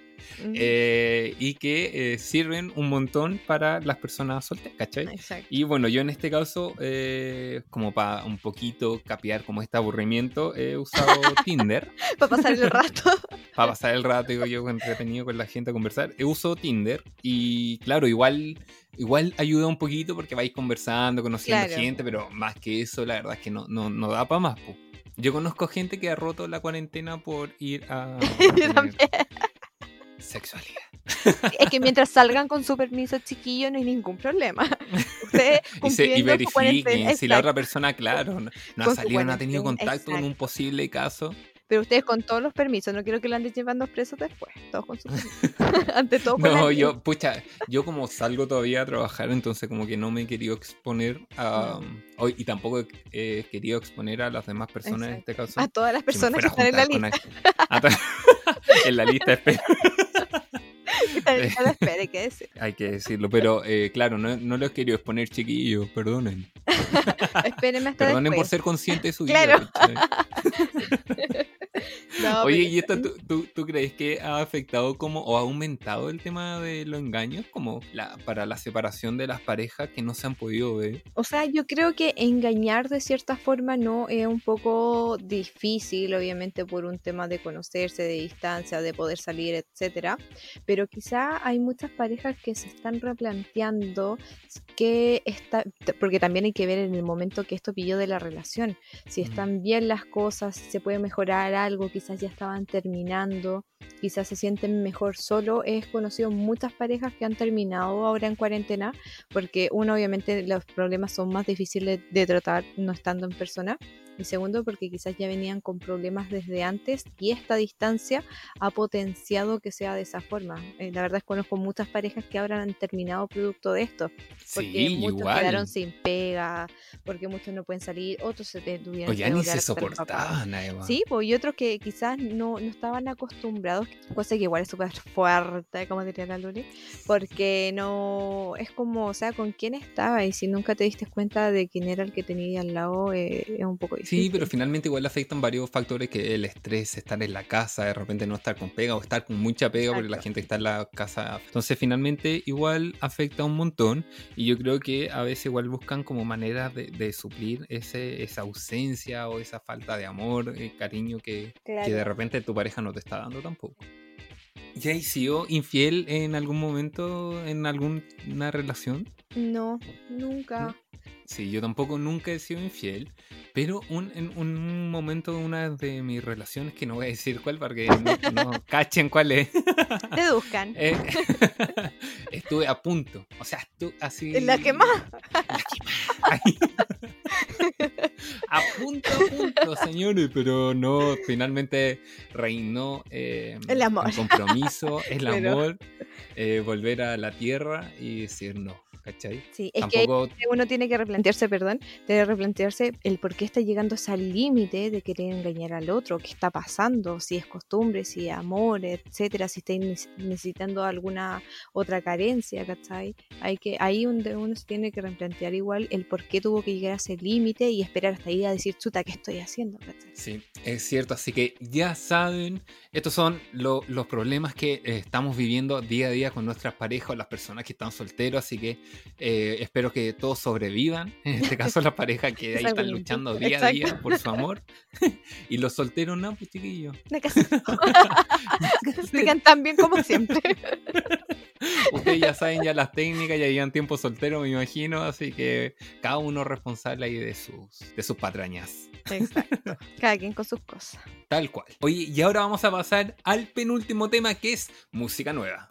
Mm, 0.45 0.53
eh, 0.55 1.35
y 1.39 1.55
que 1.55 2.13
eh, 2.13 2.19
sirven 2.19 2.73
un 2.77 2.89
montón 2.91 3.41
para 3.47 3.81
las 3.81 3.97
personas 3.97 4.45
solteras, 4.45 4.77
¿cachai? 4.77 5.07
Exacto. 5.07 5.47
Y 5.51 5.63
bueno, 5.65 5.89
yo 5.89 6.01
en 6.03 6.11
este 6.11 6.31
caso, 6.31 6.75
eh, 6.79 7.63
como 7.71 7.93
para 7.93 8.25
un 8.25 8.37
poquito 8.39 9.01
capear 9.05 9.45
como 9.45 9.63
este 9.63 9.77
aburrimiento, 9.79 10.55
he 10.55 10.77
usado 10.77 11.21
Tinder 11.45 11.91
Para 12.19 12.37
pasar 12.37 12.53
el 12.53 12.71
rato. 12.71 13.03
para 13.57 13.73
pasar 13.73 13.95
el 13.95 14.05
rato, 14.05 14.31
digo 14.33 14.45
yo, 14.47 14.69
entretenido 14.69 15.25
con 15.25 15.39
la 15.39 15.47
gente 15.47 15.71
a 15.71 15.73
conversar. 15.73 16.13
He 16.19 16.25
usado 16.25 16.55
Tinder 16.55 17.03
y 17.23 17.79
claro, 17.79 18.07
igual, 18.07 18.59
igual 18.99 19.35
ayuda 19.39 19.67
un 19.67 19.79
poquito 19.79 20.15
porque 20.15 20.35
vais 20.35 20.53
conversando, 20.53 21.23
conociendo 21.23 21.67
Claro. 21.67 21.83
gente, 21.83 22.05
pero 22.05 22.29
más 22.31 22.55
que 22.57 22.83
eso, 22.83 23.05
la 23.07 23.15
verdad 23.15 23.35
es 23.35 23.41
que 23.41 23.51
no, 23.51 23.67
no, 23.69 23.89
no 23.91 24.09
da 24.09 24.29
para 24.29 24.39
más. 24.39 24.61
po. 24.61 24.77
Yo 25.21 25.33
conozco 25.33 25.67
gente 25.69 25.99
que 25.99 26.11
ha 26.11 26.17
roto 26.17 26.49
la 26.49 26.61
cuarentena 26.61 27.19
por 27.23 27.55
ir 27.59 27.85
a 27.91 28.19
Yo 28.57 28.73
también. 28.73 28.97
sexualidad. 30.19 30.83
Es 31.59 31.71
que 31.71 31.81
mientras 31.81 32.11
salgan 32.11 32.49
con 32.49 32.65
su 32.65 32.77
permiso 32.77 33.19
chiquillo 33.19 33.71
no 33.71 33.79
hay 33.79 33.85
ningún 33.85 34.17
problema. 34.17 34.67
Y, 35.83 35.91
se, 35.91 36.19
y 36.19 36.23
verifiquen 36.23 37.17
si 37.17 37.29
la 37.29 37.39
otra 37.39 37.55
persona, 37.55 37.93
claro, 37.95 38.41
no, 38.41 38.51
no 38.77 38.85
ha 38.85 38.95
salido, 38.95 39.25
no 39.25 39.33
ha 39.33 39.39
tenido 39.39 39.63
contacto 39.63 40.11
con 40.11 40.25
un 40.25 40.35
posible 40.35 40.91
caso. 40.91 41.35
Pero 41.71 41.83
ustedes 41.83 42.03
con 42.03 42.21
todos 42.25 42.43
los 42.43 42.53
permisos, 42.53 42.93
no 42.93 43.05
quiero 43.05 43.21
que 43.21 43.29
lo 43.29 43.37
anden 43.37 43.53
llevando 43.53 43.87
presos 43.87 44.19
después. 44.19 44.53
Todos 44.73 44.87
con 44.87 44.99
su 44.99 45.09
permiso. 45.57 45.93
Ante 45.95 46.19
todo 46.19 46.35
con 46.37 46.53
No, 46.53 46.73
yo, 46.73 47.01
pucha, 47.01 47.45
yo 47.69 47.85
como 47.85 48.09
salgo 48.09 48.49
todavía 48.49 48.83
a 48.83 48.87
trabajar, 48.87 49.31
entonces 49.31 49.69
como 49.69 49.87
que 49.87 49.97
no 49.97 50.11
me 50.11 50.23
he 50.23 50.27
querido 50.27 50.57
exponer 50.57 51.21
a... 51.37 51.79
hoy 52.19 52.35
y 52.37 52.45
tampoco 52.45 52.83
he 53.13 53.45
querido 53.53 53.79
exponer 53.79 54.21
a 54.21 54.31
las 54.31 54.47
demás 54.47 54.67
personas 54.73 55.11
en 55.11 55.15
este 55.15 55.37
caso. 55.37 55.61
A 55.61 55.69
todas 55.69 55.93
las 55.93 56.03
personas 56.03 56.41
que, 56.41 56.49
están 56.49 56.67
en 56.67 56.77
la 56.77 56.85
lista. 56.87 57.11
a- 57.69 57.81
en 58.87 58.97
la 58.97 59.05
lista 59.05 59.33
espera, 59.35 59.63
hay 62.01 62.09
que 62.09 62.21
decir. 62.23 62.51
hay 62.61 62.73
que 62.73 62.91
decirlo. 62.91 63.31
Pero 63.31 63.63
eh, 63.65 63.93
claro, 63.93 64.19
no, 64.19 64.37
no 64.37 64.57
lo 64.57 64.67
he 64.67 64.73
querido 64.73 64.97
exponer, 64.97 65.29
chiquillos, 65.29 65.89
perdonen. 65.91 66.51
Espérenme 67.45 67.91
hasta 67.91 68.07
Perdonen 68.07 68.33
por 68.33 68.47
ser 68.47 68.61
consciente 68.61 69.09
de 69.09 69.13
su 69.13 69.25
Claro. 69.25 69.61
vida. 69.61 69.71
¿cachai? 69.73 71.47
No, 72.23 72.43
Oye, 72.43 72.57
pero- 72.59 72.69
¿y 72.69 72.79
esto 72.79 73.01
tú, 73.03 73.15
tú, 73.27 73.47
tú 73.55 73.67
crees 73.67 73.93
que 73.93 74.21
ha 74.21 74.41
afectado 74.41 74.99
como 74.99 75.21
o 75.23 75.37
ha 75.39 75.41
aumentado 75.41 76.11
el 76.11 76.21
tema 76.21 76.61
de 76.61 76.85
los 76.85 77.01
engaños 77.01 77.47
como 77.51 77.81
la, 77.95 78.17
para 78.25 78.47
la 78.47 78.57
separación 78.57 79.17
de 79.17 79.27
las 79.27 79.41
parejas 79.41 79.89
que 79.91 80.03
no 80.03 80.13
se 80.15 80.27
han 80.27 80.35
podido 80.35 80.77
ver? 80.77 81.03
O 81.15 81.25
sea, 81.25 81.45
yo 81.45 81.67
creo 81.67 81.95
que 81.95 82.13
engañar 82.17 82.89
de 82.89 83.01
cierta 83.01 83.37
forma 83.37 83.77
no 83.77 84.09
es 84.09 84.27
un 84.27 84.41
poco 84.41 85.17
difícil, 85.19 86.15
obviamente 86.15 86.67
por 86.67 86.85
un 86.85 86.99
tema 86.99 87.29
de 87.29 87.39
conocerse, 87.39 88.03
de 88.03 88.15
distancia, 88.15 88.81
de 88.83 88.93
poder 88.93 89.19
salir, 89.19 89.55
etcétera. 89.55 90.19
Pero 90.67 90.87
quizá 90.89 91.47
hay 91.47 91.59
muchas 91.59 91.91
parejas 91.91 92.37
que 92.43 92.55
se 92.55 92.69
están 92.69 93.01
replanteando 93.01 94.19
que 94.77 95.23
está, 95.25 95.65
porque 95.99 96.19
también 96.21 96.45
hay 96.45 96.53
que 96.53 96.67
ver 96.67 96.79
en 96.79 96.95
el 96.95 97.03
momento 97.03 97.45
que 97.45 97.55
esto 97.55 97.73
pilló 97.73 97.97
de 97.99 98.07
la 98.07 98.19
relación, 98.19 98.77
si 99.07 99.21
Mm. 99.21 99.25
están 99.25 99.63
bien 99.63 99.89
las 99.89 100.05
cosas, 100.07 100.57
si 100.57 100.71
se 100.71 100.81
puede 100.81 100.99
mejorar 100.99 101.55
algo, 101.55 101.70
quizás 101.79 102.21
ya 102.21 102.29
estaban 102.29 102.67
terminando, 102.67 103.65
quizás 104.01 104.29
se 104.29 104.37
sienten 104.37 104.83
mejor 104.83 105.17
solo. 105.17 105.63
He 105.65 105.83
conocido 105.91 106.31
muchas 106.31 106.73
parejas 106.73 107.13
que 107.15 107.25
han 107.25 107.35
terminado 107.35 108.07
ahora 108.07 108.27
en 108.27 108.37
cuarentena 108.37 108.93
porque 109.31 109.69
uno 109.73 109.95
obviamente 109.95 110.47
los 110.47 110.65
problemas 110.65 111.13
son 111.13 111.29
más 111.29 111.47
difíciles 111.47 112.01
de 112.11 112.27
tratar 112.27 112.65
no 112.77 112.93
estando 112.93 113.27
en 113.27 113.37
persona 113.37 113.79
y 114.21 114.25
segundo 114.25 114.65
porque 114.65 114.91
quizás 114.91 115.17
ya 115.19 115.27
venían 115.29 115.61
con 115.61 115.79
problemas 115.79 116.31
desde 116.31 116.63
antes 116.63 117.05
y 117.19 117.31
esta 117.33 117.57
distancia 117.57 118.23
ha 118.59 118.71
potenciado 118.71 119.61
que 119.61 119.73
sea 119.73 119.95
de 119.95 120.03
esa 120.03 120.21
forma. 120.21 120.63
Eh, 120.79 120.91
la 120.93 121.03
verdad 121.03 121.19
es 121.19 121.23
que 121.23 121.29
conozco 121.29 121.57
muchas 121.57 121.89
parejas 121.89 122.25
que 122.25 122.39
ahora 122.39 122.61
han 122.63 122.75
terminado 122.75 123.27
producto 123.29 123.73
de 123.73 123.83
esto 123.83 124.11
porque 124.55 124.89
Sí, 124.89 124.97
muchos 124.99 125.21
igual. 125.21 125.39
quedaron 125.39 125.67
sin 125.67 125.95
pega, 126.03 126.67
porque 127.05 127.29
muchos 127.29 127.55
no 127.55 127.65
pueden 127.65 127.81
salir, 127.81 128.19
otros 128.23 128.49
se 128.49 128.61
tuvieron 128.61 129.11
O 129.11 129.13
ya 129.17 129.29
que 129.29 129.35
ni 129.35 129.45
se 129.45 129.61
soportaban. 129.61 130.51
Sí, 130.87 131.05
pues 131.09 131.27
y 131.27 131.35
otros 131.35 131.55
que 131.55 131.79
quizás 131.79 132.19
no, 132.19 132.59
no 132.59 132.71
estaban 132.71 133.09
acostumbrados, 133.09 133.89
cosa 134.15 134.37
que 134.37 134.43
igual 134.45 134.63
es 134.63 134.69
súper 134.69 134.91
fuerte, 135.15 135.87
como 135.89 136.05
diría 136.05 136.27
la 136.27 136.39
Luli, 136.39 136.65
porque 137.07 137.73
no 137.75 138.55
es 138.59 138.71
como, 138.71 139.07
o 139.07 139.15
sea, 139.15 139.33
con 139.33 139.53
quién 139.53 139.75
estaba 139.75 140.25
y 140.25 140.33
si 140.33 140.49
nunca 140.49 140.75
te 140.75 140.85
diste 140.85 141.07
cuenta 141.07 141.51
de 141.51 141.69
quién 141.69 141.89
era 141.89 142.03
el 142.03 142.13
que 142.13 142.23
tenía 142.23 142.61
al 142.61 142.75
lado, 142.75 143.13
eh, 143.13 143.45
es 143.59 143.65
un 143.65 143.79
poco 143.79 143.97
difícil. 143.97 144.10
Sí, 144.11 144.29
pero 144.31 144.47
finalmente 144.47 144.89
igual 144.89 145.07
afectan 145.07 145.41
varios 145.41 145.71
factores 145.71 146.09
que 146.09 146.35
el 146.35 146.45
estrés, 146.45 146.97
estar 146.99 147.23
en 147.23 147.33
la 147.33 147.45
casa, 147.45 147.85
de 147.85 147.95
repente 147.95 148.27
no 148.27 148.35
estar 148.35 148.57
con 148.57 148.71
pega 148.71 148.97
o 148.97 149.01
estar 149.01 149.25
con 149.25 149.39
mucha 149.39 149.71
pega 149.71 149.93
porque 149.93 150.09
la 150.09 150.17
Exacto. 150.17 150.25
gente 150.25 150.41
está 150.41 150.55
en 150.57 150.63
la 150.65 150.89
casa. 150.95 151.41
Entonces 151.47 151.79
finalmente 151.79 152.43
igual 152.47 152.97
afecta 153.01 153.45
un 153.45 153.57
montón 153.57 154.05
y 154.37 154.47
yo 154.47 154.59
creo 154.59 154.81
que 154.81 155.11
a 155.11 155.23
veces 155.23 155.47
igual 155.47 155.69
buscan 155.69 156.03
como 156.03 156.25
maneras 156.25 156.75
de, 156.75 156.87
de 156.87 157.13
suplir 157.13 157.67
ese, 157.69 158.23
esa 158.23 158.43
ausencia 158.43 159.29
o 159.29 159.39
esa 159.39 159.61
falta 159.61 159.97
de 159.97 160.07
amor, 160.07 160.55
eh, 160.57 160.73
cariño 160.79 161.19
que, 161.19 161.55
que 161.65 161.95
de 161.95 162.05
repente 162.05 162.41
tu 162.41 162.55
pareja 162.55 162.83
no 162.83 162.93
te 162.93 162.99
está 162.99 163.19
dando 163.19 163.41
tampoco. 163.41 163.77
¿Ya 164.75 164.93
has 164.93 165.05
sido 165.05 165.47
infiel 165.49 166.07
en 166.09 166.35
algún 166.35 166.59
momento 166.59 167.45
en 167.45 167.67
alguna 167.67 168.51
relación? 168.51 169.09
No, 169.35 169.79
nunca. 170.09 170.77
Sí, 171.31 171.49
yo 171.49 171.61
tampoco 171.61 171.97
nunca 171.97 172.33
he 172.33 172.41
sido 172.41 172.61
infiel, 172.61 173.13
pero 173.55 173.83
un, 173.89 174.11
en 174.17 174.37
un 174.37 174.91
momento 174.91 175.31
de 175.31 175.39
una 175.39 175.71
de 175.71 176.03
mis 176.03 176.25
relaciones, 176.25 176.75
que 176.75 176.87
no 176.87 176.97
voy 176.97 177.07
a 177.07 177.09
decir 177.11 177.41
cuál 177.41 177.57
para 177.57 177.73
que 177.73 177.87
no, 177.87 178.17
no 178.33 178.51
cachen 178.67 179.09
cuál 179.09 179.31
es, 179.31 179.49
Deduzcan. 180.17 180.75
eh, 180.77 180.97
estuve 182.33 182.67
a 182.67 182.83
punto, 182.83 183.25
o 183.39 183.45
sea, 183.45 183.61
estuve 183.61 183.95
así... 184.01 184.37
En 184.37 184.47
la 184.47 184.59
que 184.59 184.73
más. 184.73 184.89
La 185.33 185.43
que 185.45 185.85
más. 185.85 186.41
Ahí. 186.45 186.59
a 188.49 188.61
punto, 188.81 189.11
a 189.11 189.37
punto, 189.37 189.77
señores, 189.77 190.31
pero 190.35 190.75
no, 190.75 191.15
finalmente 191.29 192.01
reinó 192.33 193.05
eh, 193.09 193.57
El 193.69 193.83
amor. 193.83 194.07
un 194.07 194.13
compromiso, 194.27 195.01
el 195.09 195.25
Pero- 195.25 195.53
amor, 195.53 195.79
eh, 196.35 196.61
volver 196.67 197.03
a 197.03 197.17
la 197.17 197.31
tierra 197.31 197.93
y 198.01 198.23
decir 198.23 198.59
no, 198.59 198.83
¿cachai? 199.03 199.43
Sí, 199.53 199.71
es 199.75 199.87
que 199.87 199.99
Tampoco 200.07 200.29
uno 200.51 200.67
tiene 200.67 200.89
que 200.89 200.97
replantearse, 200.97 201.49
perdón, 201.49 201.79
tiene 202.07 202.23
que 202.23 202.25
replantearse 202.25 202.93
el 203.03 203.19
por 203.19 203.35
qué 203.35 203.45
está 203.45 203.61
llegando 203.61 203.95
a 203.95 203.97
ese 203.97 204.17
límite 204.17 204.91
de 204.91 205.03
querer 205.03 205.33
engañar 205.35 205.73
al 205.73 205.91
otro, 205.91 206.19
qué 206.19 206.29
está 206.29 206.51
pasando, 206.51 207.21
si 207.21 207.37
es 207.37 207.47
costumbre, 207.47 208.05
si 208.05 208.29
es 208.29 208.35
amor, 208.35 208.85
etcétera, 208.85 209.49
si 209.49 209.61
está 209.61 209.73
neces- 209.75 210.09
necesitando 210.17 210.85
alguna 210.85 211.43
otra 211.73 212.03
carencia, 212.03 212.65
¿cachai? 212.67 213.15
Hay 213.41 213.57
que, 213.59 213.77
ahí 213.81 214.05
donde 214.05 214.37
uno 214.37 214.55
se 214.57 214.67
tiene 214.67 214.93
que 214.93 215.01
replantear 215.01 215.55
igual 215.55 215.89
el 215.91 216.07
por 216.07 216.25
qué 216.29 216.41
tuvo 216.41 216.63
que 216.63 216.75
llegar 216.75 216.93
a 216.93 216.97
ese 216.97 217.17
límite 217.17 217.71
y 217.71 217.83
esperar 217.83 218.15
hasta 218.15 218.31
ahí 218.31 218.45
a 218.45 218.53
decir, 218.53 218.75
chuta, 218.77 219.05
¿qué 219.05 219.13
estoy 219.13 219.39
haciendo? 219.39 219.79
¿cachai? 219.79 220.11
Sí, 220.15 220.43
es 220.65 220.83
cierto, 220.83 221.15
así 221.15 221.33
que 221.33 221.55
ya 221.61 221.95
saben, 221.95 222.63
estos 222.93 223.15
son 223.15 223.41
lo- 223.53 223.83
los 223.89 224.07
problemas 224.07 224.55
que 224.55 224.75
eh, 224.85 224.97
estamos 224.99 225.37
viviendo 225.37 225.81
día 225.81 226.09
a 226.09 226.11
día 226.11 226.31
con 226.31 226.45
nuestras 226.45 226.75
parejas 226.75 227.11
o 227.11 227.15
las 227.15 227.27
personas 227.27 227.65
que 227.65 227.73
están 227.73 227.93
solteros, 227.93 228.45
así 228.45 228.59
que 228.59 228.79
Eh, 229.19 229.59
espero 229.61 229.93
que 229.93 230.13
todos 230.13 230.39
sobrevivan. 230.39 231.15
En 231.25 231.43
este 231.43 231.57
caso, 231.57 231.81
la 231.81 231.95
pareja 231.95 232.33
que 232.33 232.57
ahí 232.57 232.65
están 232.65 232.91
luchando 232.91 233.35
día 233.35 233.65
a 233.65 233.71
día 233.71 234.01
por 234.01 234.19
su 234.19 234.29
amor. 234.31 234.63
y 235.49 235.59
los 235.59 235.75
solteros, 235.75 236.19
no, 236.19 236.35
pues 236.35 236.51
chiquillos. 236.51 236.97
Se 239.11 239.25
cantan 239.25 239.63
bien 239.63 239.77
como 239.77 240.03
siempre. 240.03 240.41
Ustedes 241.93 242.21
ya 242.21 242.35
saben 242.35 242.63
ya 242.63 242.73
las 242.73 242.91
técnicas, 242.93 243.39
ya 243.39 243.47
llevan 243.47 243.71
tiempo 243.71 243.99
soltero, 243.99 244.41
me 244.41 244.49
imagino, 244.49 245.03
así 245.03 245.31
que 245.33 245.75
cada 246.01 246.19
uno 246.19 246.43
responsable 246.43 247.05
ahí 247.07 247.17
de 247.17 247.35
sus, 247.35 247.95
de 247.95 248.03
sus 248.03 248.17
patrañas. 248.17 248.89
Exacto. 249.11 249.77
Cada 250.01 250.17
quien 250.17 250.33
con 250.33 250.45
sus 250.45 250.61
cosas. 250.61 251.01
Tal 251.29 251.51
cual. 251.51 251.67
Oye, 251.81 252.05
y 252.09 252.21
ahora 252.23 252.41
vamos 252.41 252.65
a 252.65 252.71
pasar 252.71 253.17
al 253.25 253.47
penúltimo 253.49 254.09
tema 254.09 254.35
que 254.35 254.55
es 254.55 254.71
música 254.91 255.33
nueva. 255.33 255.71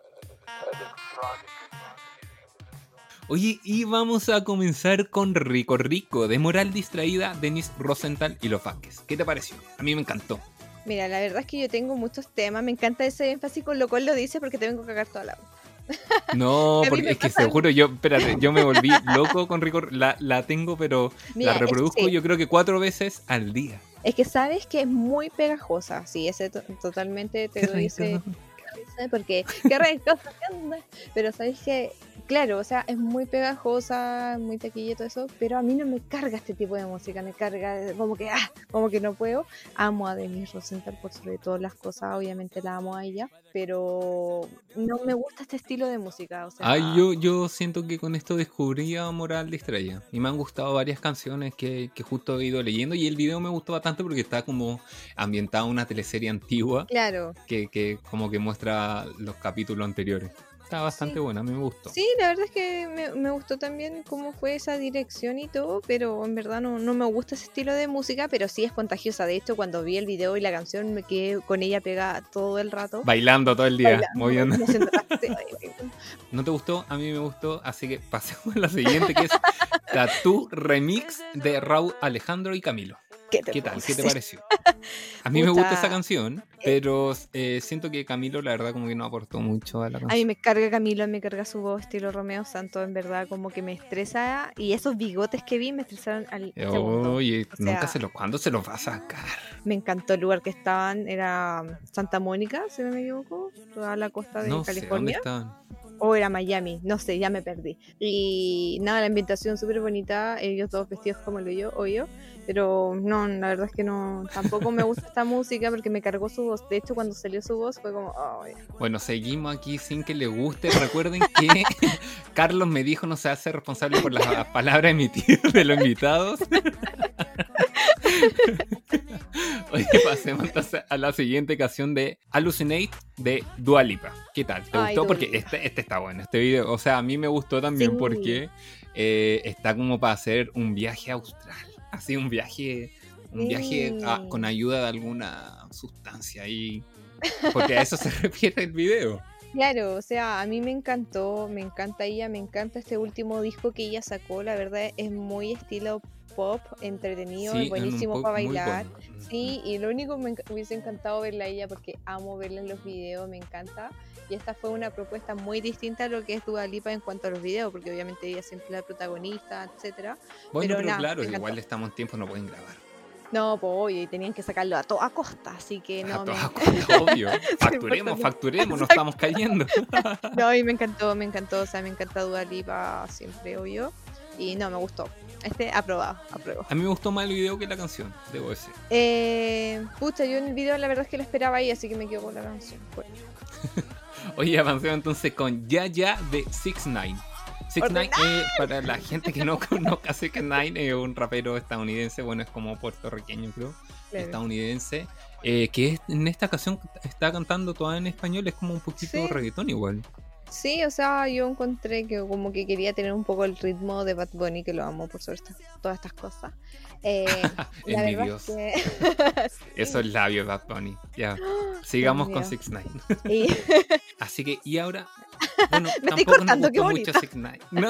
Oye, 3.31 3.59
y 3.63 3.83
vamos 3.83 4.27
a 4.29 4.43
comenzar 4.43 5.11
con 5.11 5.35
Rico 5.35 5.77
Rico, 5.77 6.27
de 6.27 6.39
Moral 6.39 6.73
Distraída, 6.73 7.35
Denis 7.39 7.71
Rosenthal 7.77 8.39
y 8.41 8.49
los 8.49 8.63
Vázquez. 8.63 9.01
¿Qué 9.01 9.15
te 9.15 9.23
pareció? 9.23 9.55
A 9.77 9.83
mí 9.83 9.93
me 9.93 10.01
encantó. 10.01 10.39
Mira, 10.87 11.07
la 11.07 11.19
verdad 11.19 11.41
es 11.41 11.45
que 11.45 11.61
yo 11.61 11.69
tengo 11.69 11.95
muchos 11.95 12.27
temas, 12.27 12.63
me 12.63 12.71
encanta 12.71 13.05
ese 13.05 13.29
énfasis 13.29 13.63
con 13.63 13.77
lo 13.77 13.87
cual 13.87 14.07
lo 14.07 14.15
dice 14.15 14.39
porque 14.39 14.57
te 14.57 14.65
vengo 14.65 14.81
a 14.81 14.87
cagar 14.87 15.05
toda 15.05 15.25
la 15.25 15.37
no, 16.35 16.81
porque 16.89 17.11
es 17.11 17.17
que 17.19 17.29
te 17.29 17.43
juro, 17.45 17.69
yo, 17.69 17.85
espérate, 17.85 18.37
yo 18.39 18.51
me 18.51 18.63
volví 18.63 18.89
loco 19.15 19.47
con 19.47 19.61
Rico. 19.61 19.81
La, 19.91 20.15
la 20.19 20.47
tengo, 20.47 20.75
pero 20.75 21.13
la 21.35 21.53
reproduzco 21.53 22.09
yo 22.09 22.23
creo 22.23 22.35
que 22.35 22.47
cuatro 22.47 22.79
veces 22.79 23.21
al 23.27 23.53
día. 23.53 23.79
Es 24.03 24.15
que 24.15 24.25
sabes 24.25 24.65
que 24.65 24.81
es 24.81 24.87
muy 24.87 25.29
pegajosa, 25.29 26.07
sí, 26.07 26.27
ese 26.27 26.49
totalmente 26.49 27.47
te 27.47 27.67
lo 27.67 27.73
dice. 27.73 28.21
Porque, 29.09 29.45
qué 29.67 29.79
rico, 29.79 30.17
pero 31.13 31.31
sabes 31.31 31.59
que 31.59 31.91
claro, 32.29 32.59
o 32.59 32.63
sea, 32.63 32.85
es 32.87 32.95
muy 32.95 33.25
pegajosa, 33.25 34.37
muy 34.39 34.59
taquilla 34.59 34.91
y 34.91 34.95
todo 34.95 35.07
eso, 35.07 35.25
pero 35.39 35.57
a 35.57 35.63
mí 35.63 35.73
no 35.73 35.87
me 35.87 35.99
carga 35.99 36.37
este 36.37 36.53
tipo 36.53 36.75
de 36.75 36.85
música, 36.85 37.23
me 37.23 37.33
carga 37.33 37.91
como 37.97 38.15
que, 38.15 38.29
ah, 38.29 38.51
como 38.69 38.91
que 38.91 39.01
no 39.01 39.15
puedo. 39.15 39.47
Amo 39.73 40.07
a 40.07 40.15
Denise 40.15 40.53
Rosenthal 40.53 40.95
por 41.01 41.11
sobre 41.11 41.39
todas 41.39 41.59
las 41.59 41.73
cosas, 41.73 42.15
obviamente 42.15 42.61
la 42.61 42.75
amo 42.75 42.95
a 42.95 43.03
ella, 43.03 43.31
pero 43.51 44.41
no 44.75 44.99
me 45.05 45.15
gusta 45.15 45.41
este 45.41 45.55
estilo 45.55 45.87
de 45.87 45.97
música. 45.97 46.45
O 46.45 46.51
sea, 46.51 46.69
Ay, 46.69 46.83
yo, 46.95 47.13
yo 47.13 47.49
siento 47.49 47.87
que 47.87 47.97
con 47.97 48.13
esto 48.13 48.35
descubrí 48.35 48.95
a 48.95 49.09
Moral 49.09 49.49
de 49.49 49.57
Estrella 49.57 50.03
y 50.11 50.19
me 50.19 50.29
han 50.29 50.37
gustado 50.37 50.75
varias 50.75 50.99
canciones 50.99 51.55
que, 51.55 51.89
que 51.95 52.03
justo 52.03 52.39
he 52.39 52.45
ido 52.45 52.61
leyendo 52.61 52.93
y 52.93 53.07
el 53.07 53.15
video 53.15 53.39
me 53.39 53.49
gustó 53.49 53.73
bastante 53.73 54.03
porque 54.03 54.21
está 54.21 54.43
como 54.43 54.79
ambientado 55.15 55.65
en 55.65 55.71
una 55.71 55.87
teleserie 55.87 56.29
antigua. 56.29 56.85
Claro. 56.85 57.33
Que, 57.47 57.69
que 57.69 57.97
como 58.11 58.29
que 58.29 58.37
muestra 58.37 58.58
los 58.63 59.35
capítulos 59.35 59.85
anteriores. 59.85 60.31
Está 60.69 60.83
bastante 60.83 61.19
buena, 61.19 61.39
a 61.39 61.43
mí 61.43 61.51
me 61.51 61.63
gustó. 61.63 61.89
Sí, 61.89 62.07
la 62.19 62.27
verdad 62.27 62.45
es 62.45 62.51
que 62.51 63.11
me, 63.15 63.31
gustó 63.31 63.57
también 63.57 64.03
cómo 64.07 64.33
fue 64.33 64.53
esa 64.53 64.77
dirección 64.77 65.39
y 65.39 65.47
todo, 65.47 65.81
pero 65.87 66.23
en 66.23 66.35
verdad 66.35 66.61
no, 66.61 66.77
no 66.77 66.93
me 66.93 67.05
gusta 67.05 67.33
ese 67.33 67.45
estilo 67.45 67.73
de 67.73 67.87
música, 67.87 68.27
pero 68.27 68.47
sí 68.47 68.65
es 68.65 68.71
contagiosa. 68.71 69.25
De 69.25 69.35
hecho, 69.35 69.55
cuando 69.55 69.81
vi 69.81 69.97
el 69.97 70.05
video 70.05 70.37
y 70.37 70.41
la 70.41 70.51
canción 70.51 70.93
me 70.93 71.01
quedé 71.01 71.41
con 71.41 71.63
ella 71.63 71.81
pegada 71.81 72.21
todo 72.21 72.59
el 72.59 72.69
rato. 72.69 73.01
Bailando 73.03 73.55
todo 73.55 73.65
el 73.65 73.77
día, 73.77 73.99
moviendo. 74.13 74.57
¿No 76.31 76.43
te 76.43 76.51
gustó? 76.51 76.85
A 76.87 76.97
mí 76.97 77.11
me 77.11 77.17
gustó, 77.17 77.61
así 77.63 77.87
que 77.87 77.97
pasemos 78.11 78.55
a 78.55 78.59
la 78.59 78.69
siguiente, 78.69 79.15
que 79.15 79.23
es 79.23 79.31
Tattoo 79.91 80.49
Remix 80.51 81.23
de 81.33 81.59
Raúl 81.59 81.95
Alejandro 81.99 82.53
y 82.53 82.61
Camilo. 82.61 82.99
¿Qué, 83.29 83.61
tal? 83.61 83.83
¿Qué 83.83 83.95
te 83.95 84.03
pareció? 84.03 84.41
A 85.23 85.29
mí 85.29 85.43
me 85.43 85.49
gusta 85.49 85.73
esa 85.73 85.89
canción, 85.89 86.39
eh, 86.39 86.61
pero 86.63 87.13
eh, 87.33 87.59
siento 87.61 87.91
que 87.91 88.05
Camilo, 88.05 88.41
la 88.41 88.51
verdad, 88.51 88.73
como 88.73 88.87
que 88.87 88.95
no 88.95 89.05
aportó 89.05 89.39
mucho 89.39 89.81
a 89.81 89.89
la 89.89 89.99
canción. 89.99 90.11
A 90.11 90.15
mí 90.15 90.25
me 90.25 90.35
carga 90.35 90.69
Camilo, 90.69 91.07
me 91.07 91.21
carga 91.21 91.45
su 91.45 91.61
voz, 91.61 91.81
estilo 91.81 92.11
Romeo 92.11 92.45
Santos, 92.45 92.83
en 92.83 92.93
verdad, 92.93 93.27
como 93.27 93.49
que 93.49 93.61
me 93.61 93.73
estresa. 93.73 94.51
Y 94.57 94.73
esos 94.73 94.97
bigotes 94.97 95.43
que 95.43 95.57
vi 95.57 95.71
me 95.71 95.81
estresaron 95.83 96.25
al. 96.31 96.53
Oye, 96.55 97.47
nunca 97.57 97.87
se 97.87 97.99
los. 97.99 98.11
¿Cuándo 98.11 98.37
se 98.37 98.51
los 98.51 98.67
va 98.67 98.73
a 98.73 98.77
sacar? 98.77 99.25
Me 99.65 99.75
encantó 99.75 100.13
el 100.13 100.21
lugar 100.21 100.41
que 100.41 100.49
estaban, 100.49 101.07
era 101.07 101.79
Santa 101.91 102.19
Mónica, 102.19 102.63
si 102.69 102.81
no 102.81 102.91
me 102.91 103.01
equivoco, 103.01 103.51
toda 103.73 103.95
la 103.95 104.09
costa 104.09 104.41
de 104.41 104.49
California. 104.63 104.73
Sé, 104.73 104.87
¿dónde 104.87 105.11
estaban? 105.11 105.59
O 105.99 106.15
era 106.15 106.29
Miami, 106.29 106.79
no 106.83 106.97
sé, 106.97 107.19
ya 107.19 107.29
me 107.29 107.41
perdí. 107.41 107.77
Y 107.99 108.79
nada, 108.81 109.01
la 109.01 109.07
ambientación 109.07 109.57
súper 109.57 109.81
bonita, 109.81 110.39
ellos 110.41 110.69
todos 110.69 110.89
vestidos 110.89 111.19
como 111.23 111.39
lo 111.39 111.51
yo, 111.51 111.71
o 111.75 111.85
yo, 111.85 112.05
pero 112.49 112.95
no, 112.99 113.27
la 113.27 113.49
verdad 113.49 113.67
es 113.67 113.73
que 113.73 113.83
no, 113.83 114.23
tampoco 114.33 114.71
me 114.71 114.81
gusta 114.81 115.05
esta 115.05 115.23
música 115.23 115.69
porque 115.69 115.91
me 115.91 116.01
cargó 116.01 116.29
su 116.29 116.45
voz. 116.45 116.67
De 116.67 116.77
hecho, 116.77 116.95
cuando 116.95 117.13
salió 117.13 117.43
su 117.43 117.55
voz 117.57 117.79
fue 117.79 117.93
como, 117.93 118.11
Bueno, 118.79 118.97
seguimos 118.97 119.55
aquí 119.55 119.77
sin 119.77 120.03
que 120.03 120.15
le 120.15 120.25
guste. 120.25 120.71
Recuerden 120.71 121.21
que 121.39 121.47
Carlos 122.33 122.67
me 122.67 122.83
dijo 122.83 123.05
no 123.05 123.17
se 123.17 123.29
hace 123.29 123.51
responsable 123.51 124.01
por 124.01 124.13
las 124.13 124.47
palabras 124.47 124.91
emitidas 124.91 125.53
de 125.53 125.63
los 125.63 125.77
invitados. 125.77 126.39
Oye, 129.71 129.85
pasemos 130.03 130.45
entonces 130.45 130.83
a 130.89 130.97
la 130.97 131.11
siguiente 131.11 131.57
canción 131.57 131.93
de 131.93 132.17
Hallucinate 132.31 132.89
de 133.17 133.43
Dualipa. 133.57 134.13
¿Qué 134.33 134.43
tal? 134.43 134.63
¿Te 134.69 134.77
gustó? 134.77 135.07
Porque 135.07 135.29
este, 135.33 135.65
este 135.65 135.81
está 135.81 135.99
bueno, 135.99 136.21
este 136.23 136.39
video. 136.39 136.71
O 136.71 136.77
sea, 136.77 136.97
a 136.97 137.03
mí 137.03 137.17
me 137.17 137.27
gustó 137.27 137.61
también 137.61 137.97
porque 137.97 138.49
eh, 138.95 139.41
está 139.45 139.75
como 139.75 139.99
para 139.99 140.13
hacer 140.13 140.51
un 140.55 140.73
viaje 140.73 141.11
austral 141.11 141.69
así 141.91 142.15
un 142.15 142.29
viaje, 142.29 142.91
un 143.31 143.47
viaje 143.47 143.97
con 144.29 144.45
ayuda 144.45 144.81
de 144.81 144.87
alguna 144.87 145.67
sustancia 145.71 146.43
ahí, 146.43 146.83
porque 147.53 147.77
a 147.77 147.81
eso 147.81 147.97
se 147.97 148.09
refiere 148.21 148.63
el 148.63 148.71
video. 148.71 149.21
Claro, 149.53 149.95
o 149.95 150.01
sea, 150.01 150.41
a 150.41 150.45
mí 150.45 150.61
me 150.61 150.69
encantó, 150.69 151.49
me 151.51 151.61
encanta 151.61 152.05
ella, 152.05 152.29
me 152.29 152.37
encanta 152.37 152.77
este 152.77 152.97
último 152.97 153.41
disco 153.41 153.71
que 153.71 153.83
ella 153.83 154.01
sacó, 154.01 154.43
la 154.43 154.55
verdad 154.55 154.91
es 154.95 155.11
muy 155.11 155.53
estilo 155.53 156.01
pop, 156.39 156.61
entretenido, 156.79 157.53
buenísimo 157.67 158.21
para 158.21 158.31
bailar. 158.35 158.85
Sí, 159.29 159.59
y 159.65 159.77
lo 159.77 159.89
único 159.89 160.17
me 160.17 160.35
hubiese 160.49 160.73
encantado 160.73 161.19
verla 161.19 161.43
a 161.43 161.47
ella 161.47 161.67
porque 161.67 161.99
amo 162.05 162.37
verla 162.37 162.61
en 162.61 162.69
los 162.69 162.81
videos, 162.81 163.27
me 163.27 163.35
encanta. 163.35 163.89
Y 164.29 164.35
esta 164.35 164.53
fue 164.53 164.69
una 164.69 164.89
propuesta 164.89 165.35
muy 165.35 165.59
distinta 165.59 166.05
a 166.05 166.07
lo 166.07 166.23
que 166.23 166.35
es 166.35 166.45
Dua 166.45 166.65
Lipa 166.65 166.93
en 166.93 167.01
cuanto 167.01 167.27
a 167.27 167.31
los 167.31 167.41
videos, 167.41 167.73
porque 167.73 167.91
obviamente 167.91 168.27
ella 168.27 168.41
siempre 168.41 168.67
es 168.67 168.71
la 168.71 168.81
protagonista, 168.83 169.65
etcétera. 169.65 170.17
Bueno, 170.53 170.75
pero, 170.77 170.95
claro, 170.95 171.23
igual 171.25 171.57
estamos 171.59 171.89
en 171.89 171.95
tiempo, 171.95 172.15
no 172.15 172.25
pueden 172.25 172.47
grabar. 172.47 172.77
No, 173.33 173.57
pues 173.57 173.95
y 173.95 174.07
tenían 174.07 174.33
que 174.33 174.41
sacarlo 174.41 174.77
a 174.77 174.83
toda 174.83 175.09
costa, 175.09 175.55
así 175.57 175.81
que 175.81 176.05
no. 176.05 176.21
A 176.21 176.23
toda 176.23 176.49
costa, 176.49 176.97
obvio. 177.01 177.29
Facturemos, 177.59 178.17
facturemos, 178.17 178.79
nos 178.79 178.89
estamos 178.89 179.17
cayendo. 179.17 179.65
no, 180.37 180.55
y 180.55 180.63
me 180.63 180.71
encantó, 180.71 181.13
me 181.15 181.25
encantó, 181.25 181.63
o 181.63 181.65
sea, 181.65 181.81
me 181.81 181.89
encanta 181.89 182.21
Dua 182.21 182.45
Lipa 182.45 183.05
siempre, 183.09 183.57
obvio. 183.57 183.91
Y 184.37 184.55
no, 184.55 184.69
me 184.69 184.77
gustó. 184.77 185.09
Este, 185.43 185.71
aprobado, 185.71 186.19
apruebo. 186.31 186.65
A 186.69 186.75
mí 186.75 186.81
me 186.81 186.87
gustó 186.87 187.11
más 187.11 187.25
el 187.25 187.33
video 187.33 187.57
que 187.57 187.67
la 187.67 187.77
canción, 187.77 188.13
debo 188.33 188.49
decir. 188.49 188.73
Eh, 188.89 189.85
pucha, 189.99 190.25
yo 190.25 190.37
en 190.37 190.49
el 190.49 190.53
video 190.53 190.77
la 190.77 190.87
verdad 190.87 191.05
es 191.05 191.09
que 191.09 191.17
lo 191.17 191.23
esperaba 191.23 191.57
ahí, 191.57 191.71
así 191.71 191.87
que 191.87 191.95
me 191.95 192.07
quedo 192.07 192.23
con 192.23 192.35
la 192.35 192.43
canción. 192.43 192.79
Oye, 194.35 194.59
avancemos 194.59 194.95
entonces 194.95 195.33
con 195.33 195.67
Ya 195.67 195.85
Ya 195.85 196.19
de 196.31 196.45
6 196.49 196.75
9 196.87 197.15
6 197.69 197.85
9 197.89 198.09
eh, 198.25 198.43
para 198.57 198.81
la 198.81 198.97
gente 198.97 199.31
que 199.31 199.45
no 199.45 199.59
conozca 199.69 200.13
6 200.13 200.31
9 200.41 200.87
es 200.87 200.93
un 200.93 201.15
rapero 201.15 201.55
estadounidense, 201.55 202.21
bueno, 202.21 202.43
es 202.43 202.49
como 202.49 202.77
puertorriqueño 202.77 203.51
creo, 203.51 203.73
estadounidense, 204.11 205.07
eh, 205.43 205.69
que 205.69 205.99
en 206.09 206.27
esta 206.27 206.47
ocasión 206.47 206.79
está 207.03 207.31
cantando 207.31 207.73
toda 207.73 207.97
en 207.97 208.07
español, 208.07 208.47
es 208.47 208.55
como 208.55 208.73
un 208.73 208.81
poquito 208.81 209.25
reggaetón 209.27 209.69
igual. 209.69 210.01
Sí, 210.49 210.83
o 210.83 210.91
sea, 210.91 211.27
yo 211.27 211.47
encontré 211.47 212.05
que 212.07 212.19
como 212.19 212.51
que 212.51 212.65
quería 212.65 212.93
tener 212.93 213.13
un 213.13 213.23
poco 213.23 213.45
el 213.45 213.55
ritmo 213.57 214.03
de 214.03 214.13
Bad 214.13 214.29
Bunny, 214.33 214.63
que 214.63 214.73
lo 214.73 214.83
amo 214.83 215.07
por 215.07 215.21
suerte, 215.21 215.53
todas 215.81 215.95
estas 215.95 216.13
cosas. 216.13 216.53
Eh, 217.03 217.25
Envidioso. 217.87 218.55
Que... 218.55 218.73
Esos 219.75 220.05
labios, 220.05 220.47
Bad 220.47 220.67
Bunny. 220.67 220.97
Ya. 221.15 221.37
Sigamos 221.83 222.29
con 222.29 222.43
6 222.43 222.69
9 222.69 222.89
Así 224.19 224.43
que, 224.43 224.59
y 224.63 224.77
ahora. 224.77 225.07
Bueno, 225.69 225.89
me 226.01 226.09
estoy 226.09 226.25
cortando, 226.25 226.71
qué 226.71 226.79
bonito. 226.79 227.11
mucho 227.11 227.19
6 227.19 227.31
9 227.35 227.59
¿No? 227.71 227.89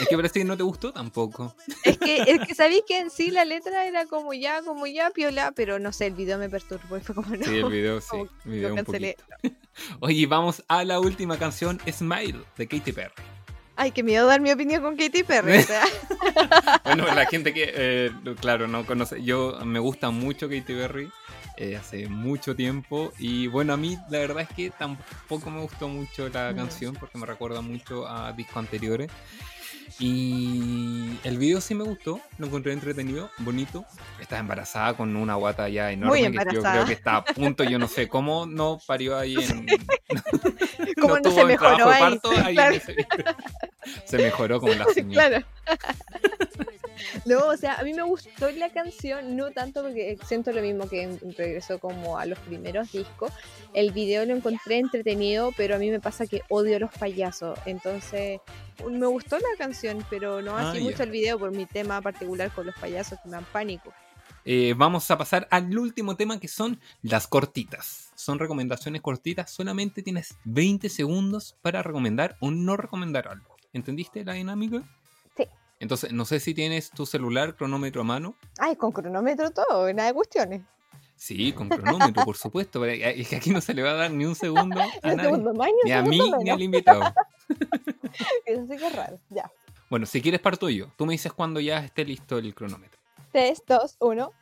Es 0.00 0.08
que 0.08 0.16
parece 0.16 0.40
que 0.40 0.44
no 0.44 0.56
te 0.56 0.62
gustó 0.62 0.92
tampoco. 0.92 1.54
Es 1.84 1.98
que, 1.98 2.22
es 2.22 2.40
que 2.46 2.54
sabéis 2.54 2.82
que 2.86 2.98
en 2.98 3.10
sí 3.10 3.30
la 3.30 3.44
letra 3.44 3.86
era 3.86 4.06
como 4.06 4.32
ya, 4.34 4.62
como 4.62 4.86
ya, 4.86 5.10
piola, 5.10 5.52
pero 5.54 5.78
no 5.78 5.92
sé, 5.92 6.06
el 6.06 6.14
video 6.14 6.38
me 6.38 6.48
perturbó 6.48 6.96
y 6.96 7.00
fue 7.00 7.14
como 7.14 7.34
no. 7.36 7.44
Sí, 7.44 7.56
el 7.56 7.70
video 7.70 8.00
sí. 8.00 8.16
El 8.44 8.50
video 8.50 8.74
un 8.74 9.56
Oye, 10.00 10.26
vamos 10.26 10.62
a 10.68 10.84
la 10.84 11.00
última 11.00 11.38
canción, 11.38 11.80
Smile, 11.90 12.40
de 12.56 12.68
Katy 12.68 12.92
Perry. 12.92 13.22
Ay, 13.76 13.90
que 13.90 14.02
miedo 14.02 14.26
dar 14.26 14.40
mi 14.40 14.52
opinión 14.52 14.82
con 14.82 14.96
Katy 14.96 15.22
Perry. 15.24 15.64
Bueno, 16.84 17.06
la 17.14 17.26
gente 17.26 17.54
que, 17.54 17.72
eh, 17.74 18.10
claro, 18.40 18.68
no 18.68 18.84
conoce. 18.84 19.22
Yo 19.22 19.58
me 19.64 19.78
gusta 19.78 20.10
mucho 20.10 20.48
Katy 20.48 20.74
Perry. 20.74 21.10
Eh, 21.56 21.76
hace 21.76 22.08
mucho 22.08 22.54
tiempo. 22.54 23.12
Y 23.18 23.46
bueno, 23.46 23.72
a 23.72 23.76
mí 23.76 23.96
la 24.10 24.18
verdad 24.18 24.42
es 24.42 24.48
que 24.54 24.70
tampoco 24.70 25.50
me 25.50 25.60
gustó 25.60 25.88
mucho 25.88 26.28
la 26.28 26.54
canción 26.54 26.94
porque 26.94 27.18
me 27.18 27.26
recuerda 27.26 27.60
mucho 27.60 28.06
a 28.06 28.32
discos 28.32 28.56
anteriores. 28.56 29.10
Y 30.04 31.16
el 31.22 31.38
video 31.38 31.60
sí 31.60 31.76
me 31.76 31.84
gustó, 31.84 32.20
lo 32.38 32.46
encontré 32.46 32.72
entretenido, 32.72 33.30
bonito. 33.38 33.84
Está 34.20 34.38
embarazada 34.38 34.94
con 34.94 35.14
una 35.14 35.36
guata 35.36 35.68
ya 35.68 35.92
enorme 35.92 36.22
que 36.32 36.38
yo 36.54 36.60
creo 36.60 36.84
que 36.84 36.92
está 36.94 37.16
a 37.18 37.24
punto. 37.24 37.62
Yo 37.62 37.78
no 37.78 37.86
sé 37.86 38.08
cómo 38.08 38.44
no 38.44 38.80
parió 38.84 39.16
ahí 39.16 39.36
en. 39.36 39.64
¿Cómo 41.00 41.14
no 41.16 41.22
tuvo 41.22 41.34
se 41.36 41.44
mejoró 41.44 41.88
ahí? 41.88 42.00
parto 42.00 42.30
ahí 42.44 42.54
Claro. 42.54 42.74
ese- 42.74 43.06
Se 44.04 44.18
mejoró 44.18 44.58
como 44.60 44.74
la 44.74 44.86
señora. 44.92 45.28
Claro. 45.28 45.46
No, 47.26 47.46
o 47.46 47.56
sea, 47.56 47.74
a 47.74 47.82
mí 47.84 47.92
me 47.94 48.02
gustó 48.02 48.50
la 48.52 48.70
canción, 48.70 49.36
no 49.36 49.50
tanto 49.50 49.82
porque 49.82 50.18
siento 50.26 50.52
lo 50.52 50.60
mismo 50.62 50.88
que 50.88 51.02
en- 51.02 51.20
regresó 51.36 51.78
como 51.78 52.18
a 52.18 52.26
los 52.26 52.38
primeros 52.40 52.92
discos. 52.92 53.32
El 53.74 53.92
video 53.92 54.24
lo 54.26 54.34
encontré 54.34 54.78
entretenido, 54.78 55.52
pero 55.56 55.76
a 55.76 55.78
mí 55.78 55.90
me 55.90 56.00
pasa 56.00 56.26
que 56.26 56.42
odio 56.48 56.76
a 56.76 56.80
los 56.80 56.90
payasos. 56.92 57.58
Entonces, 57.66 58.40
me 58.90 59.06
gustó 59.06 59.38
la 59.38 59.44
canción, 59.58 60.04
pero 60.10 60.42
no 60.42 60.56
Ah, 60.56 60.70
así 60.70 60.78
ya. 60.78 60.84
mucho 60.84 61.02
el 61.02 61.10
video 61.10 61.38
por 61.38 61.50
mi 61.52 61.66
tema 61.66 62.00
particular 62.02 62.50
con 62.52 62.66
los 62.66 62.74
payasos 62.76 63.18
que 63.22 63.28
me 63.28 63.32
dan 63.36 63.46
pánico. 63.52 63.92
Eh, 64.44 64.74
vamos 64.76 65.08
a 65.10 65.16
pasar 65.16 65.46
al 65.50 65.78
último 65.78 66.16
tema 66.16 66.40
que 66.40 66.48
son 66.48 66.80
las 67.02 67.28
cortitas. 67.28 68.10
Son 68.16 68.38
recomendaciones 68.40 69.00
cortitas, 69.00 69.50
solamente 69.50 70.02
tienes 70.02 70.36
20 70.44 70.88
segundos 70.88 71.56
para 71.62 71.82
recomendar 71.82 72.36
o 72.40 72.50
no 72.50 72.76
recomendar 72.76 73.28
algo. 73.28 73.56
¿Entendiste 73.72 74.24
la 74.24 74.32
dinámica? 74.34 74.82
Entonces, 75.82 76.12
no 76.12 76.24
sé 76.24 76.38
si 76.38 76.54
tienes 76.54 76.90
tu 76.90 77.06
celular, 77.06 77.56
cronómetro 77.56 78.02
a 78.02 78.04
mano. 78.04 78.36
Ay, 78.60 78.76
con 78.76 78.92
cronómetro 78.92 79.50
todo, 79.50 79.92
nada 79.92 80.10
de 80.10 80.14
cuestiones. 80.14 80.62
Sí, 81.16 81.52
con 81.52 81.68
cronómetro, 81.68 82.24
por 82.24 82.36
supuesto. 82.36 82.84
Es 82.84 83.28
que 83.28 83.34
aquí 83.34 83.50
no 83.50 83.60
se 83.60 83.74
le 83.74 83.82
va 83.82 83.90
a 83.90 83.94
dar 83.94 84.12
ni 84.12 84.24
un 84.24 84.36
segundo 84.36 84.80
a 85.02 85.08
Ni 85.10 85.16
nadie. 85.16 85.30
segundo 85.30 85.52
más, 85.54 85.66
ni 85.82 85.90
Ni 85.90 85.92
a 85.92 86.02
mí, 86.02 86.20
ni 86.44 86.50
al 86.50 86.62
invitado. 86.62 87.02
Eso 88.46 88.62
sí 88.70 88.76
que 88.76 88.86
es 88.86 88.94
raro. 88.94 89.18
Ya. 89.30 89.50
Bueno, 89.90 90.06
si 90.06 90.22
quieres 90.22 90.40
parto 90.40 90.70
yo. 90.70 90.86
Tú 90.96 91.04
me 91.04 91.14
dices 91.14 91.32
cuando 91.32 91.58
ya 91.58 91.78
esté 91.84 92.04
listo 92.04 92.38
el 92.38 92.54
cronómetro. 92.54 93.00
3, 93.32 93.64
2, 93.66 93.96
1. 93.98 94.32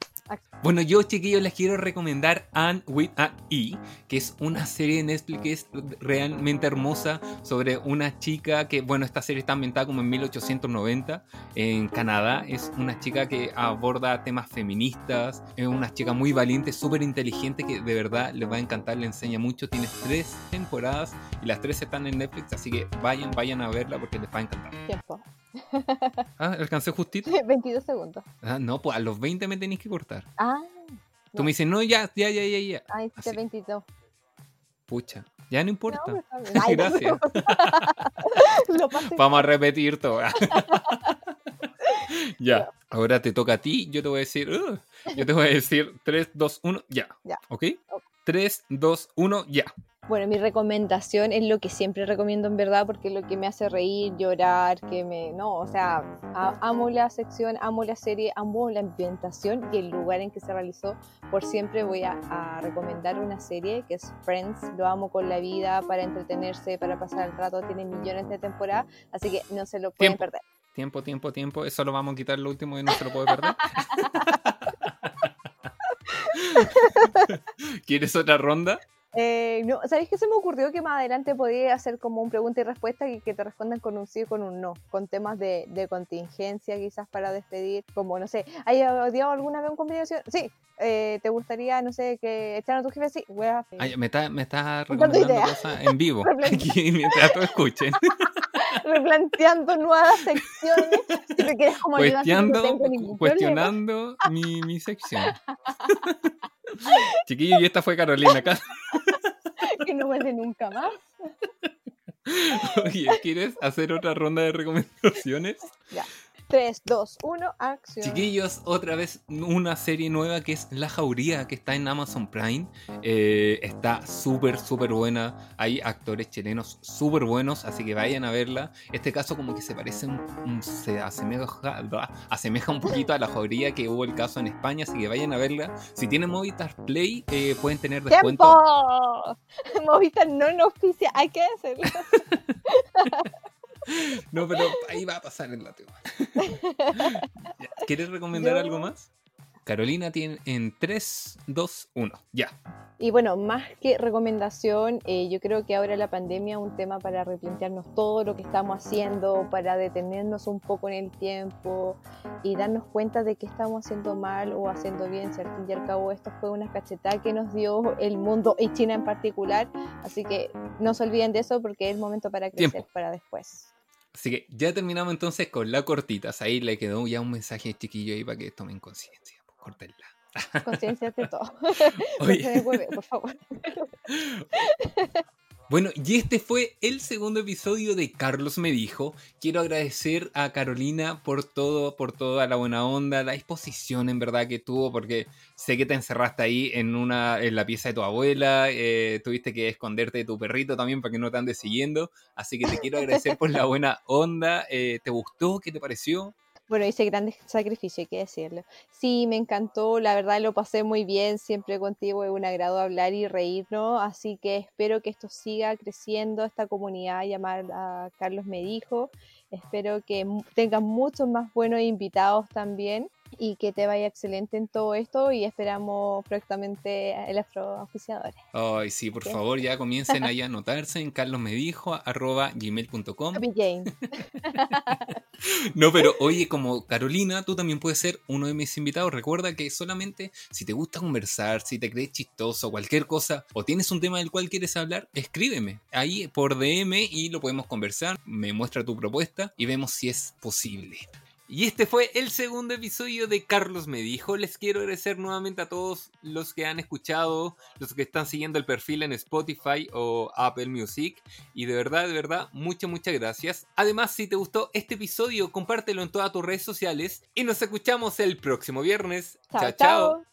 Bueno, 0.63 0.83
yo 0.83 1.03
chiquillos 1.03 1.41
les 1.41 1.55
quiero 1.55 1.77
recomendar 1.77 2.49
Anne 2.53 2.83
with 2.87 3.11
an 3.17 3.33
E, 3.51 3.77
que 4.09 4.19
es 4.19 4.37
una 4.41 4.67
serie 4.67 4.99
de 4.99 5.05
Netflix 5.05 5.41
que 5.41 5.53
es 5.53 5.69
realmente 6.01 6.67
hermosa 6.67 7.21
sobre 7.43 7.79
una 7.79 8.19
chica 8.19 8.69
que, 8.69 8.83
bueno, 8.83 9.07
esta 9.07 9.23
serie 9.23 9.41
está 9.41 9.55
ambientada 9.55 9.87
como 9.87 10.03
en 10.03 10.11
1890 10.11 11.25
en 11.55 11.89
Canadá. 11.89 12.45
Es 12.47 12.71
una 12.77 13.01
chica 13.01 13.27
que 13.27 13.53
aborda 13.57 14.23
temas 14.23 14.49
feministas, 14.49 15.43
es 15.57 15.67
una 15.67 15.93
chica 15.95 16.13
muy 16.13 16.33
valiente, 16.33 16.73
súper 16.73 17.03
inteligente 17.03 17.65
que 17.65 17.81
de 17.81 17.95
verdad 17.95 18.33
les 18.35 18.51
va 18.51 18.57
a 18.57 18.61
encantar, 18.61 18.99
le 18.99 19.07
enseña 19.07 19.39
mucho. 19.39 19.69
Tiene 19.69 19.89
tres 20.05 20.37
temporadas 20.51 21.15
y 21.43 21.47
las 21.47 21.61
tres 21.61 21.81
están 21.81 22.07
en 22.07 22.19
Netflix, 22.19 22.53
así 22.53 22.71
que 22.71 22.87
vayan, 23.03 23.31
vayan 23.31 23.63
a 23.63 23.71
verla 23.71 23.99
porque 23.99 24.19
les 24.19 24.29
va 24.29 24.39
a 24.39 24.43
encantar. 24.43 24.87
Tiempo. 24.87 25.21
Ah, 26.39 26.57
alcancé 26.59 26.91
justito. 26.91 27.31
22 27.47 27.85
segundos. 27.85 28.25
Ah, 28.43 28.59
no, 28.59 28.81
pues 28.81 28.97
a 28.97 29.01
los 29.01 29.19
20 29.19 29.49
me 29.49 29.57
tenéis 29.57 29.81
que 29.81 29.89
cortar. 29.89 30.20
Ah, 30.37 30.61
Tú 31.33 31.39
No. 31.39 31.45
me 31.45 31.51
dices, 31.51 31.67
no, 31.67 31.83
ya, 31.83 32.11
ya, 32.17 32.29
ya, 32.31 32.45
ya, 32.45 32.59
ya. 32.59 32.77
está 32.79 33.21
Así. 33.31 33.37
22. 33.37 33.85
Pucha, 34.87 35.25
ya 35.51 35.63
no 35.63 35.71
importa. 35.71 36.03
No. 36.07 36.25
Ay, 36.67 36.75
Gracias. 36.75 37.19
Pasé. 38.91 39.17
Vamos 39.17 39.39
a 39.39 39.43
repetir 39.43 39.99
todo. 40.01 40.21
ya, 42.39 42.71
ahora 42.91 43.21
te 43.23 43.33
toca 43.33 43.55
a 43.55 43.59
ti. 43.59 43.89
Yo 43.91 44.03
te 44.03 44.09
voy 44.09 44.19
a 44.19 44.21
decir, 44.21 44.51
"Ugh". 44.51 44.79
yo 45.17 45.27
te 45.27 45.33
voy 45.33 45.47
a 45.47 45.51
decir 45.51 45.95
3, 46.05 46.31
2, 46.35 46.61
1, 46.63 46.83
ya. 46.89 47.09
Ya. 47.25 47.39
Ok. 47.49 47.65
3, 48.25 48.65
2, 48.69 49.09
1, 49.15 49.45
ya. 49.49 49.65
Bueno, 50.11 50.27
mi 50.27 50.39
recomendación 50.39 51.33
es 51.33 51.45
lo 51.45 51.61
que 51.61 51.69
siempre 51.69 52.05
recomiendo 52.05 52.49
en 52.49 52.57
verdad 52.57 52.85
porque 52.85 53.07
es 53.07 53.15
lo 53.15 53.25
que 53.25 53.37
me 53.37 53.47
hace 53.47 53.69
reír, 53.69 54.13
llorar, 54.17 54.81
que 54.81 55.05
me... 55.05 55.31
No, 55.31 55.55
o 55.55 55.69
sea, 55.69 56.03
amo 56.61 56.91
la 56.91 57.09
sección, 57.11 57.57
amo 57.61 57.85
la 57.85 57.95
serie, 57.95 58.33
amo 58.35 58.71
la 58.71 58.81
ambientación 58.81 59.69
y 59.73 59.79
el 59.79 59.91
lugar 59.91 60.21
en 60.21 60.33
que 60.33 60.41
se 60.41 60.53
realizó. 60.53 60.97
Por 61.31 61.45
siempre 61.45 61.85
voy 61.85 62.03
a, 62.03 62.19
a 62.29 62.61
recomendar 62.61 63.21
una 63.21 63.39
serie 63.39 63.85
que 63.87 63.95
es 63.95 64.13
Friends. 64.23 64.61
Lo 64.77 64.89
amo 64.89 65.13
con 65.13 65.29
la 65.29 65.39
vida, 65.39 65.81
para 65.83 66.03
entretenerse, 66.03 66.77
para 66.77 66.99
pasar 66.99 67.29
el 67.29 67.37
rato. 67.37 67.63
Tiene 67.63 67.85
millones 67.85 68.29
de 68.29 68.39
temporadas, 68.39 68.87
así 69.13 69.31
que 69.31 69.43
no 69.55 69.65
se 69.65 69.79
lo 69.79 69.93
pueden 69.93 70.17
Tiempo. 70.17 70.25
perder. 70.25 70.41
Tiempo, 70.75 71.03
tiempo, 71.05 71.33
tiempo. 71.33 71.65
Eso 71.65 71.85
lo 71.85 71.93
vamos 71.93 72.15
a 72.15 72.17
quitar 72.17 72.37
lo 72.37 72.51
último 72.51 72.81
y 72.81 72.83
no 72.83 72.91
se 72.91 73.05
lo 73.05 73.13
puede 73.13 73.27
perder. 73.27 73.55
¿Quieres 77.87 78.17
otra 78.17 78.39
ronda? 78.39 78.81
Eh, 79.15 79.63
no, 79.67 79.81
¿Sabéis 79.87 80.09
qué 80.09 80.19
se 80.19 80.29
me 80.29 80.35
ocurrió 80.35 80.71
que 80.71 80.83
más 80.83 81.01
adelante 81.01 81.35
podía 81.35 81.75
hacer 81.75 81.99
como 81.99 82.23
un 82.23 82.31
pregunta 82.31 82.61
y 82.61 82.65
respuesta 82.65 83.09
y 83.09 83.21
que 83.21 83.35
te 83.35 83.43
respondan 83.43 83.81
con 83.81 83.99
un 83.99 84.07
sí 84.07 84.23
o 84.23 84.27
con 84.27 84.43
un 84.43 84.61
no? 84.61 84.75
Con 84.91 85.09
temas 85.09 85.39
de, 85.39 85.65
de 85.69 85.89
contingencia 85.89 86.77
quizás 86.77 87.09
para 87.09 87.33
despedir, 87.33 87.85
como 87.95 88.19
no 88.19 88.29
sé, 88.29 88.45
¿hay 88.65 88.83
odiado 88.83 89.33
alguna 89.33 89.61
vez 89.61 89.71
un 89.71 89.77
combinación? 89.77 90.23
Sí, 90.29 90.51
eh, 90.79 91.19
¿te 91.23 91.29
gustaría, 91.29 91.83
no 91.83 91.93
sé, 91.93 92.19
que 92.21 92.57
echaran 92.57 92.81
a 92.81 92.89
tu 92.89 92.91
jefe? 92.91 93.11
Sí, 93.11 93.25
wea, 93.29 93.67
Ay, 93.79 93.97
me 93.97 94.07
estás 94.07 94.31
me 94.31 94.43
está 94.43 94.85
recomendando 94.89 95.43
cosas 95.43 95.81
en 95.83 95.99
vivo. 95.99 96.25
Aquí 96.45 96.93
mientras 96.93 97.33
todos 97.33 97.47
escuchen. 97.47 97.93
replanteando 98.85 99.77
nuevas 99.77 100.19
secciones. 100.21 101.01
Si 101.29 101.35
te 101.35 101.57
quieres 101.57 101.79
como 101.79 101.97
ayudar, 101.97 102.25
no 102.25 102.79
Cuestionando, 102.79 103.17
cuestionando 103.19 104.17
mi, 104.31 104.63
mi 104.63 104.81
sección. 104.81 105.23
Chiquillo, 107.27 107.61
y 107.61 107.67
esta 107.67 107.83
fue 107.83 107.97
Carolina. 107.97 108.41
Que 108.43 108.51
vuelve 110.11 110.33
nunca 110.33 110.71
más. 110.71 110.93
Oye, 112.85 113.09
¿quieres 113.23 113.55
hacer 113.61 113.93
otra 113.93 114.13
ronda 114.13 114.43
de 114.43 114.53
recomendaciones? 114.53 115.57
3, 116.51 116.83
2, 116.85 117.19
1, 117.23 117.55
acción. 117.61 118.05
Chiquillos, 118.05 118.61
otra 118.65 118.97
vez 118.97 119.23
una 119.29 119.77
serie 119.77 120.11
nueva 120.11 120.41
que 120.41 120.53
es 120.53 120.67
La 120.73 120.89
Jauría, 120.89 121.47
que 121.47 121.55
está 121.55 121.77
en 121.77 121.87
Amazon 121.87 122.27
Prime. 122.29 122.67
Eh, 123.03 123.61
está 123.63 124.05
súper, 124.05 124.59
súper 124.59 124.93
buena. 124.93 125.49
Hay 125.59 125.81
actores 125.81 126.29
chilenos 126.29 126.79
súper 126.83 127.25
buenos, 127.25 127.65
así 127.65 127.85
que 127.85 127.95
vayan 127.95 128.25
a 128.25 128.33
verla. 128.33 128.73
Este 128.93 129.13
caso 129.13 129.37
como 129.37 129.55
que 129.55 129.63
se 129.63 129.77
parece, 129.77 130.07
un, 130.07 130.21
un- 130.45 130.61
se 130.63 130.99
asemeja, 131.01 131.85
asemeja 132.29 132.73
un 132.73 132.81
poquito 132.81 133.13
a 133.13 133.19
La 133.19 133.29
Jauría 133.29 133.73
que 133.73 133.89
hubo 133.89 134.03
el 134.03 134.17
caso 134.17 134.41
en 134.41 134.49
España, 134.49 134.85
así 134.89 134.99
que 134.99 135.07
vayan 135.07 135.33
a 135.33 135.37
verla. 135.37 135.73
Si 135.95 136.09
tienen 136.09 136.31
Movistar 136.31 136.75
Play, 136.85 137.25
eh, 137.31 137.55
pueden 137.63 137.79
tener 137.79 138.03
descuento. 138.03 138.43
¡Tiempo! 138.45 139.87
Movistar 139.93 140.27
no 140.29 140.51
nos 140.53 140.65
auspicia, 140.73 141.13
hay 141.15 141.29
que 141.29 141.43
hacerlo. 141.57 141.85
No, 144.33 144.47
pero 144.47 144.65
ahí 144.89 145.05
va 145.05 145.17
a 145.17 145.21
pasar 145.23 145.53
el 145.53 145.65
látigo. 145.65 145.91
¿Quieres 147.87 148.09
recomendar 148.09 148.55
Yo- 148.55 148.61
algo 148.61 148.79
más? 148.79 149.11
Carolina 149.71 150.11
tiene 150.11 150.39
en 150.47 150.75
3, 150.77 151.39
2, 151.47 151.91
1. 151.95 152.13
Ya. 152.33 152.51
Y 152.99 153.13
bueno, 153.13 153.37
más 153.37 153.63
que 153.81 153.99
recomendación, 153.99 154.99
eh, 155.05 155.29
yo 155.31 155.39
creo 155.39 155.65
que 155.65 155.77
ahora 155.77 155.97
la 155.97 156.11
pandemia 156.11 156.57
es 156.57 156.61
un 156.61 156.75
tema 156.75 156.99
para 156.99 157.23
replantearnos 157.23 157.95
todo 157.95 158.25
lo 158.25 158.35
que 158.35 158.43
estamos 158.43 158.85
haciendo, 158.85 159.47
para 159.49 159.77
detenernos 159.77 160.49
un 160.49 160.59
poco 160.59 160.89
en 160.89 161.05
el 161.05 161.11
tiempo 161.13 161.97
y 162.43 162.57
darnos 162.57 162.83
cuenta 162.87 163.23
de 163.23 163.37
que 163.37 163.47
estamos 163.47 163.87
haciendo 163.87 164.17
mal 164.17 164.53
o 164.55 164.69
haciendo 164.69 165.09
bien, 165.09 165.33
¿cierto? 165.33 165.65
Y 165.69 165.73
al 165.73 165.87
cabo 165.87 166.11
esto 166.11 166.33
fue 166.41 166.51
una 166.51 166.73
cachetada 166.73 167.23
que 167.23 167.33
nos 167.33 167.55
dio 167.55 167.97
el 168.01 168.19
mundo 168.19 168.57
y 168.59 168.73
China 168.73 168.95
en 168.95 169.05
particular, 169.05 169.71
así 170.03 170.25
que 170.25 170.51
no 170.81 170.95
se 170.95 171.05
olviden 171.05 171.31
de 171.31 171.39
eso 171.39 171.63
porque 171.63 171.91
es 171.91 171.95
el 171.95 172.01
momento 172.01 172.29
para 172.29 172.51
crecer 172.51 172.73
Tiempo. 172.73 172.89
para 172.93 173.13
después. 173.13 173.69
Así 174.13 174.31
que 174.31 174.47
ya 174.49 174.75
terminamos 174.75 175.13
entonces 175.13 175.49
con 175.49 175.71
la 175.71 175.85
cortitas. 175.85 176.43
Ahí 176.43 176.61
le 176.61 176.77
quedó 176.77 177.07
ya 177.07 177.21
un 177.21 177.31
mensaje 177.31 177.73
chiquillo 177.75 178.15
ahí 178.15 178.25
para 178.25 178.37
que 178.37 178.51
tomen 178.51 178.81
conciencia. 178.81 179.40
Córtenla. 179.61 180.07
Conciencia 180.65 181.11
de 181.11 181.27
todo. 181.29 181.53
Oye. 182.21 182.43
se 182.43 182.51
devuelve, 182.51 182.87
por 182.87 183.05
favor. 183.05 183.37
Bueno, 185.71 185.91
y 185.95 186.17
este 186.17 186.41
fue 186.41 186.77
el 186.81 187.01
segundo 187.01 187.39
episodio 187.39 187.95
de 187.95 188.11
Carlos 188.11 188.59
me 188.59 188.73
dijo. 188.73 189.15
Quiero 189.41 189.61
agradecer 189.61 190.33
a 190.35 190.51
Carolina 190.51 191.23
por 191.23 191.45
todo, 191.45 191.95
por 191.95 192.11
toda 192.11 192.49
la 192.49 192.57
buena 192.57 192.85
onda, 192.85 193.23
la 193.23 193.35
disposición 193.35 194.09
en 194.09 194.19
verdad 194.19 194.49
que 194.49 194.59
tuvo, 194.59 194.91
porque 194.91 195.29
sé 195.55 195.77
que 195.77 195.87
te 195.87 195.95
encerraste 195.95 196.43
ahí 196.43 196.73
en 196.75 196.97
una, 196.97 197.41
en 197.41 197.55
la 197.55 197.67
pieza 197.67 197.91
de 197.91 197.95
tu 197.95 198.03
abuela, 198.03 198.67
eh, 198.69 199.21
tuviste 199.23 199.55
que 199.55 199.69
esconderte 199.69 200.19
de 200.19 200.25
tu 200.25 200.41
perrito 200.41 200.77
también 200.77 201.01
para 201.01 201.13
que 201.13 201.21
no 201.21 201.31
te 201.31 201.39
andes 201.39 201.59
siguiendo. 201.59 202.11
Así 202.35 202.59
que 202.59 202.69
te 202.69 202.81
quiero 202.81 202.99
agradecer 202.99 203.39
por 203.39 203.51
la 203.51 203.65
buena 203.65 204.01
onda. 204.07 204.67
Eh, 204.69 204.99
¿Te 205.05 205.11
gustó? 205.13 205.61
¿Qué 205.61 205.71
te 205.71 205.79
pareció? 205.79 206.35
Bueno, 206.71 206.87
hice 206.87 207.05
grandes 207.05 207.35
sacrificios, 207.47 207.99
hay 207.99 208.07
que 208.07 208.19
decirlo. 208.19 208.63
Sí, 208.93 209.27
me 209.27 209.35
encantó, 209.35 209.99
la 209.99 210.15
verdad 210.15 210.41
lo 210.41 210.53
pasé 210.53 210.85
muy 210.85 211.05
bien, 211.05 211.39
siempre 211.39 211.81
contigo 211.81 212.23
es 212.23 212.31
un 212.31 212.45
agrado 212.45 212.79
hablar 212.79 213.13
y 213.13 213.27
reírnos, 213.27 214.01
así 214.01 214.39
que 214.41 214.59
espero 214.59 215.03
que 215.03 215.11
esto 215.11 215.29
siga 215.29 215.77
creciendo, 215.77 216.45
esta 216.45 216.69
comunidad 216.69 217.25
llamada 217.25 218.13
Carlos 218.21 218.47
me 218.47 218.63
dijo, 218.63 219.11
espero 219.51 220.01
que 220.07 220.25
tengan 220.55 220.85
muchos 220.85 221.27
más 221.29 221.53
buenos 221.55 221.81
invitados 221.81 222.49
también 222.51 223.11
y 223.39 223.57
que 223.57 223.73
te 223.73 223.87
vaya 223.87 224.07
excelente 224.07 224.57
en 224.57 224.69
todo 224.69 224.95
esto 224.95 225.33
y 225.33 225.45
esperamos 225.45 226.25
próximamente 226.27 227.15
el 227.31 227.39
afroauspiciadores. 227.39 228.35
Ay, 228.53 228.91
sí, 228.91 229.11
por 229.11 229.25
favor, 229.25 229.59
ya 229.61 229.79
comiencen 229.79 230.25
ahí 230.25 230.43
a 230.43 230.47
anotarse 230.51 231.01
en 231.01 231.11
carlosmedijo.gmail.com 231.11 233.35
No, 235.75 235.93
pero 235.93 236.15
oye, 236.21 236.49
como 236.49 236.87
Carolina, 236.87 237.43
tú 237.43 237.57
también 237.57 237.81
puedes 237.81 237.99
ser 237.99 238.21
uno 238.27 238.47
de 238.47 238.55
mis 238.55 238.77
invitados. 238.77 239.13
Recuerda 239.13 239.55
que 239.55 239.71
solamente 239.71 240.33
si 240.51 240.65
te 240.65 240.73
gusta 240.73 241.01
conversar, 241.01 241.63
si 241.63 241.79
te 241.79 241.91
crees 241.91 242.13
chistoso, 242.13 242.71
cualquier 242.71 243.07
cosa, 243.07 243.45
o 243.55 243.65
tienes 243.65 243.91
un 243.91 244.01
tema 244.01 244.19
del 244.19 244.31
cual 244.31 244.51
quieres 244.51 244.77
hablar, 244.77 245.09
escríbeme 245.15 245.81
ahí 245.93 246.29
por 246.29 246.59
DM 246.59 247.09
y 247.11 247.31
lo 247.31 247.41
podemos 247.41 247.67
conversar. 247.67 248.19
Me 248.25 248.53
muestra 248.53 248.85
tu 248.85 248.97
propuesta 248.97 249.53
y 249.57 249.67
vemos 249.67 249.93
si 249.93 250.09
es 250.09 250.35
posible. 250.41 250.99
Y 251.53 251.67
este 251.67 251.85
fue 251.85 252.13
el 252.15 252.31
segundo 252.31 252.75
episodio 252.75 253.27
de 253.27 253.45
Carlos 253.45 253.89
me 253.89 253.99
dijo. 253.99 254.37
Les 254.37 254.57
quiero 254.57 254.79
agradecer 254.79 255.19
nuevamente 255.19 255.61
a 255.61 255.69
todos 255.69 256.13
los 256.23 256.55
que 256.55 256.65
han 256.65 256.79
escuchado, 256.79 257.57
los 257.81 257.93
que 257.93 258.03
están 258.03 258.27
siguiendo 258.27 258.57
el 258.57 258.65
perfil 258.65 259.03
en 259.03 259.13
Spotify 259.13 259.89
o 259.93 260.31
Apple 260.37 260.69
Music. 260.69 261.21
Y 261.53 261.67
de 261.67 261.75
verdad, 261.75 262.07
de 262.07 262.15
verdad, 262.15 262.51
muchas, 262.53 262.89
muchas 262.89 263.15
gracias. 263.15 263.67
Además, 263.75 264.13
si 264.13 264.29
te 264.29 264.37
gustó 264.37 264.71
este 264.75 264.95
episodio, 264.95 265.51
compártelo 265.51 266.03
en 266.03 266.13
todas 266.13 266.31
tus 266.31 266.45
redes 266.45 266.63
sociales. 266.63 267.25
Y 267.35 267.43
nos 267.43 267.61
escuchamos 267.61 268.21
el 268.21 268.37
próximo 268.37 268.81
viernes. 268.83 269.41
chao. 269.51 269.73
chao. 269.73 270.25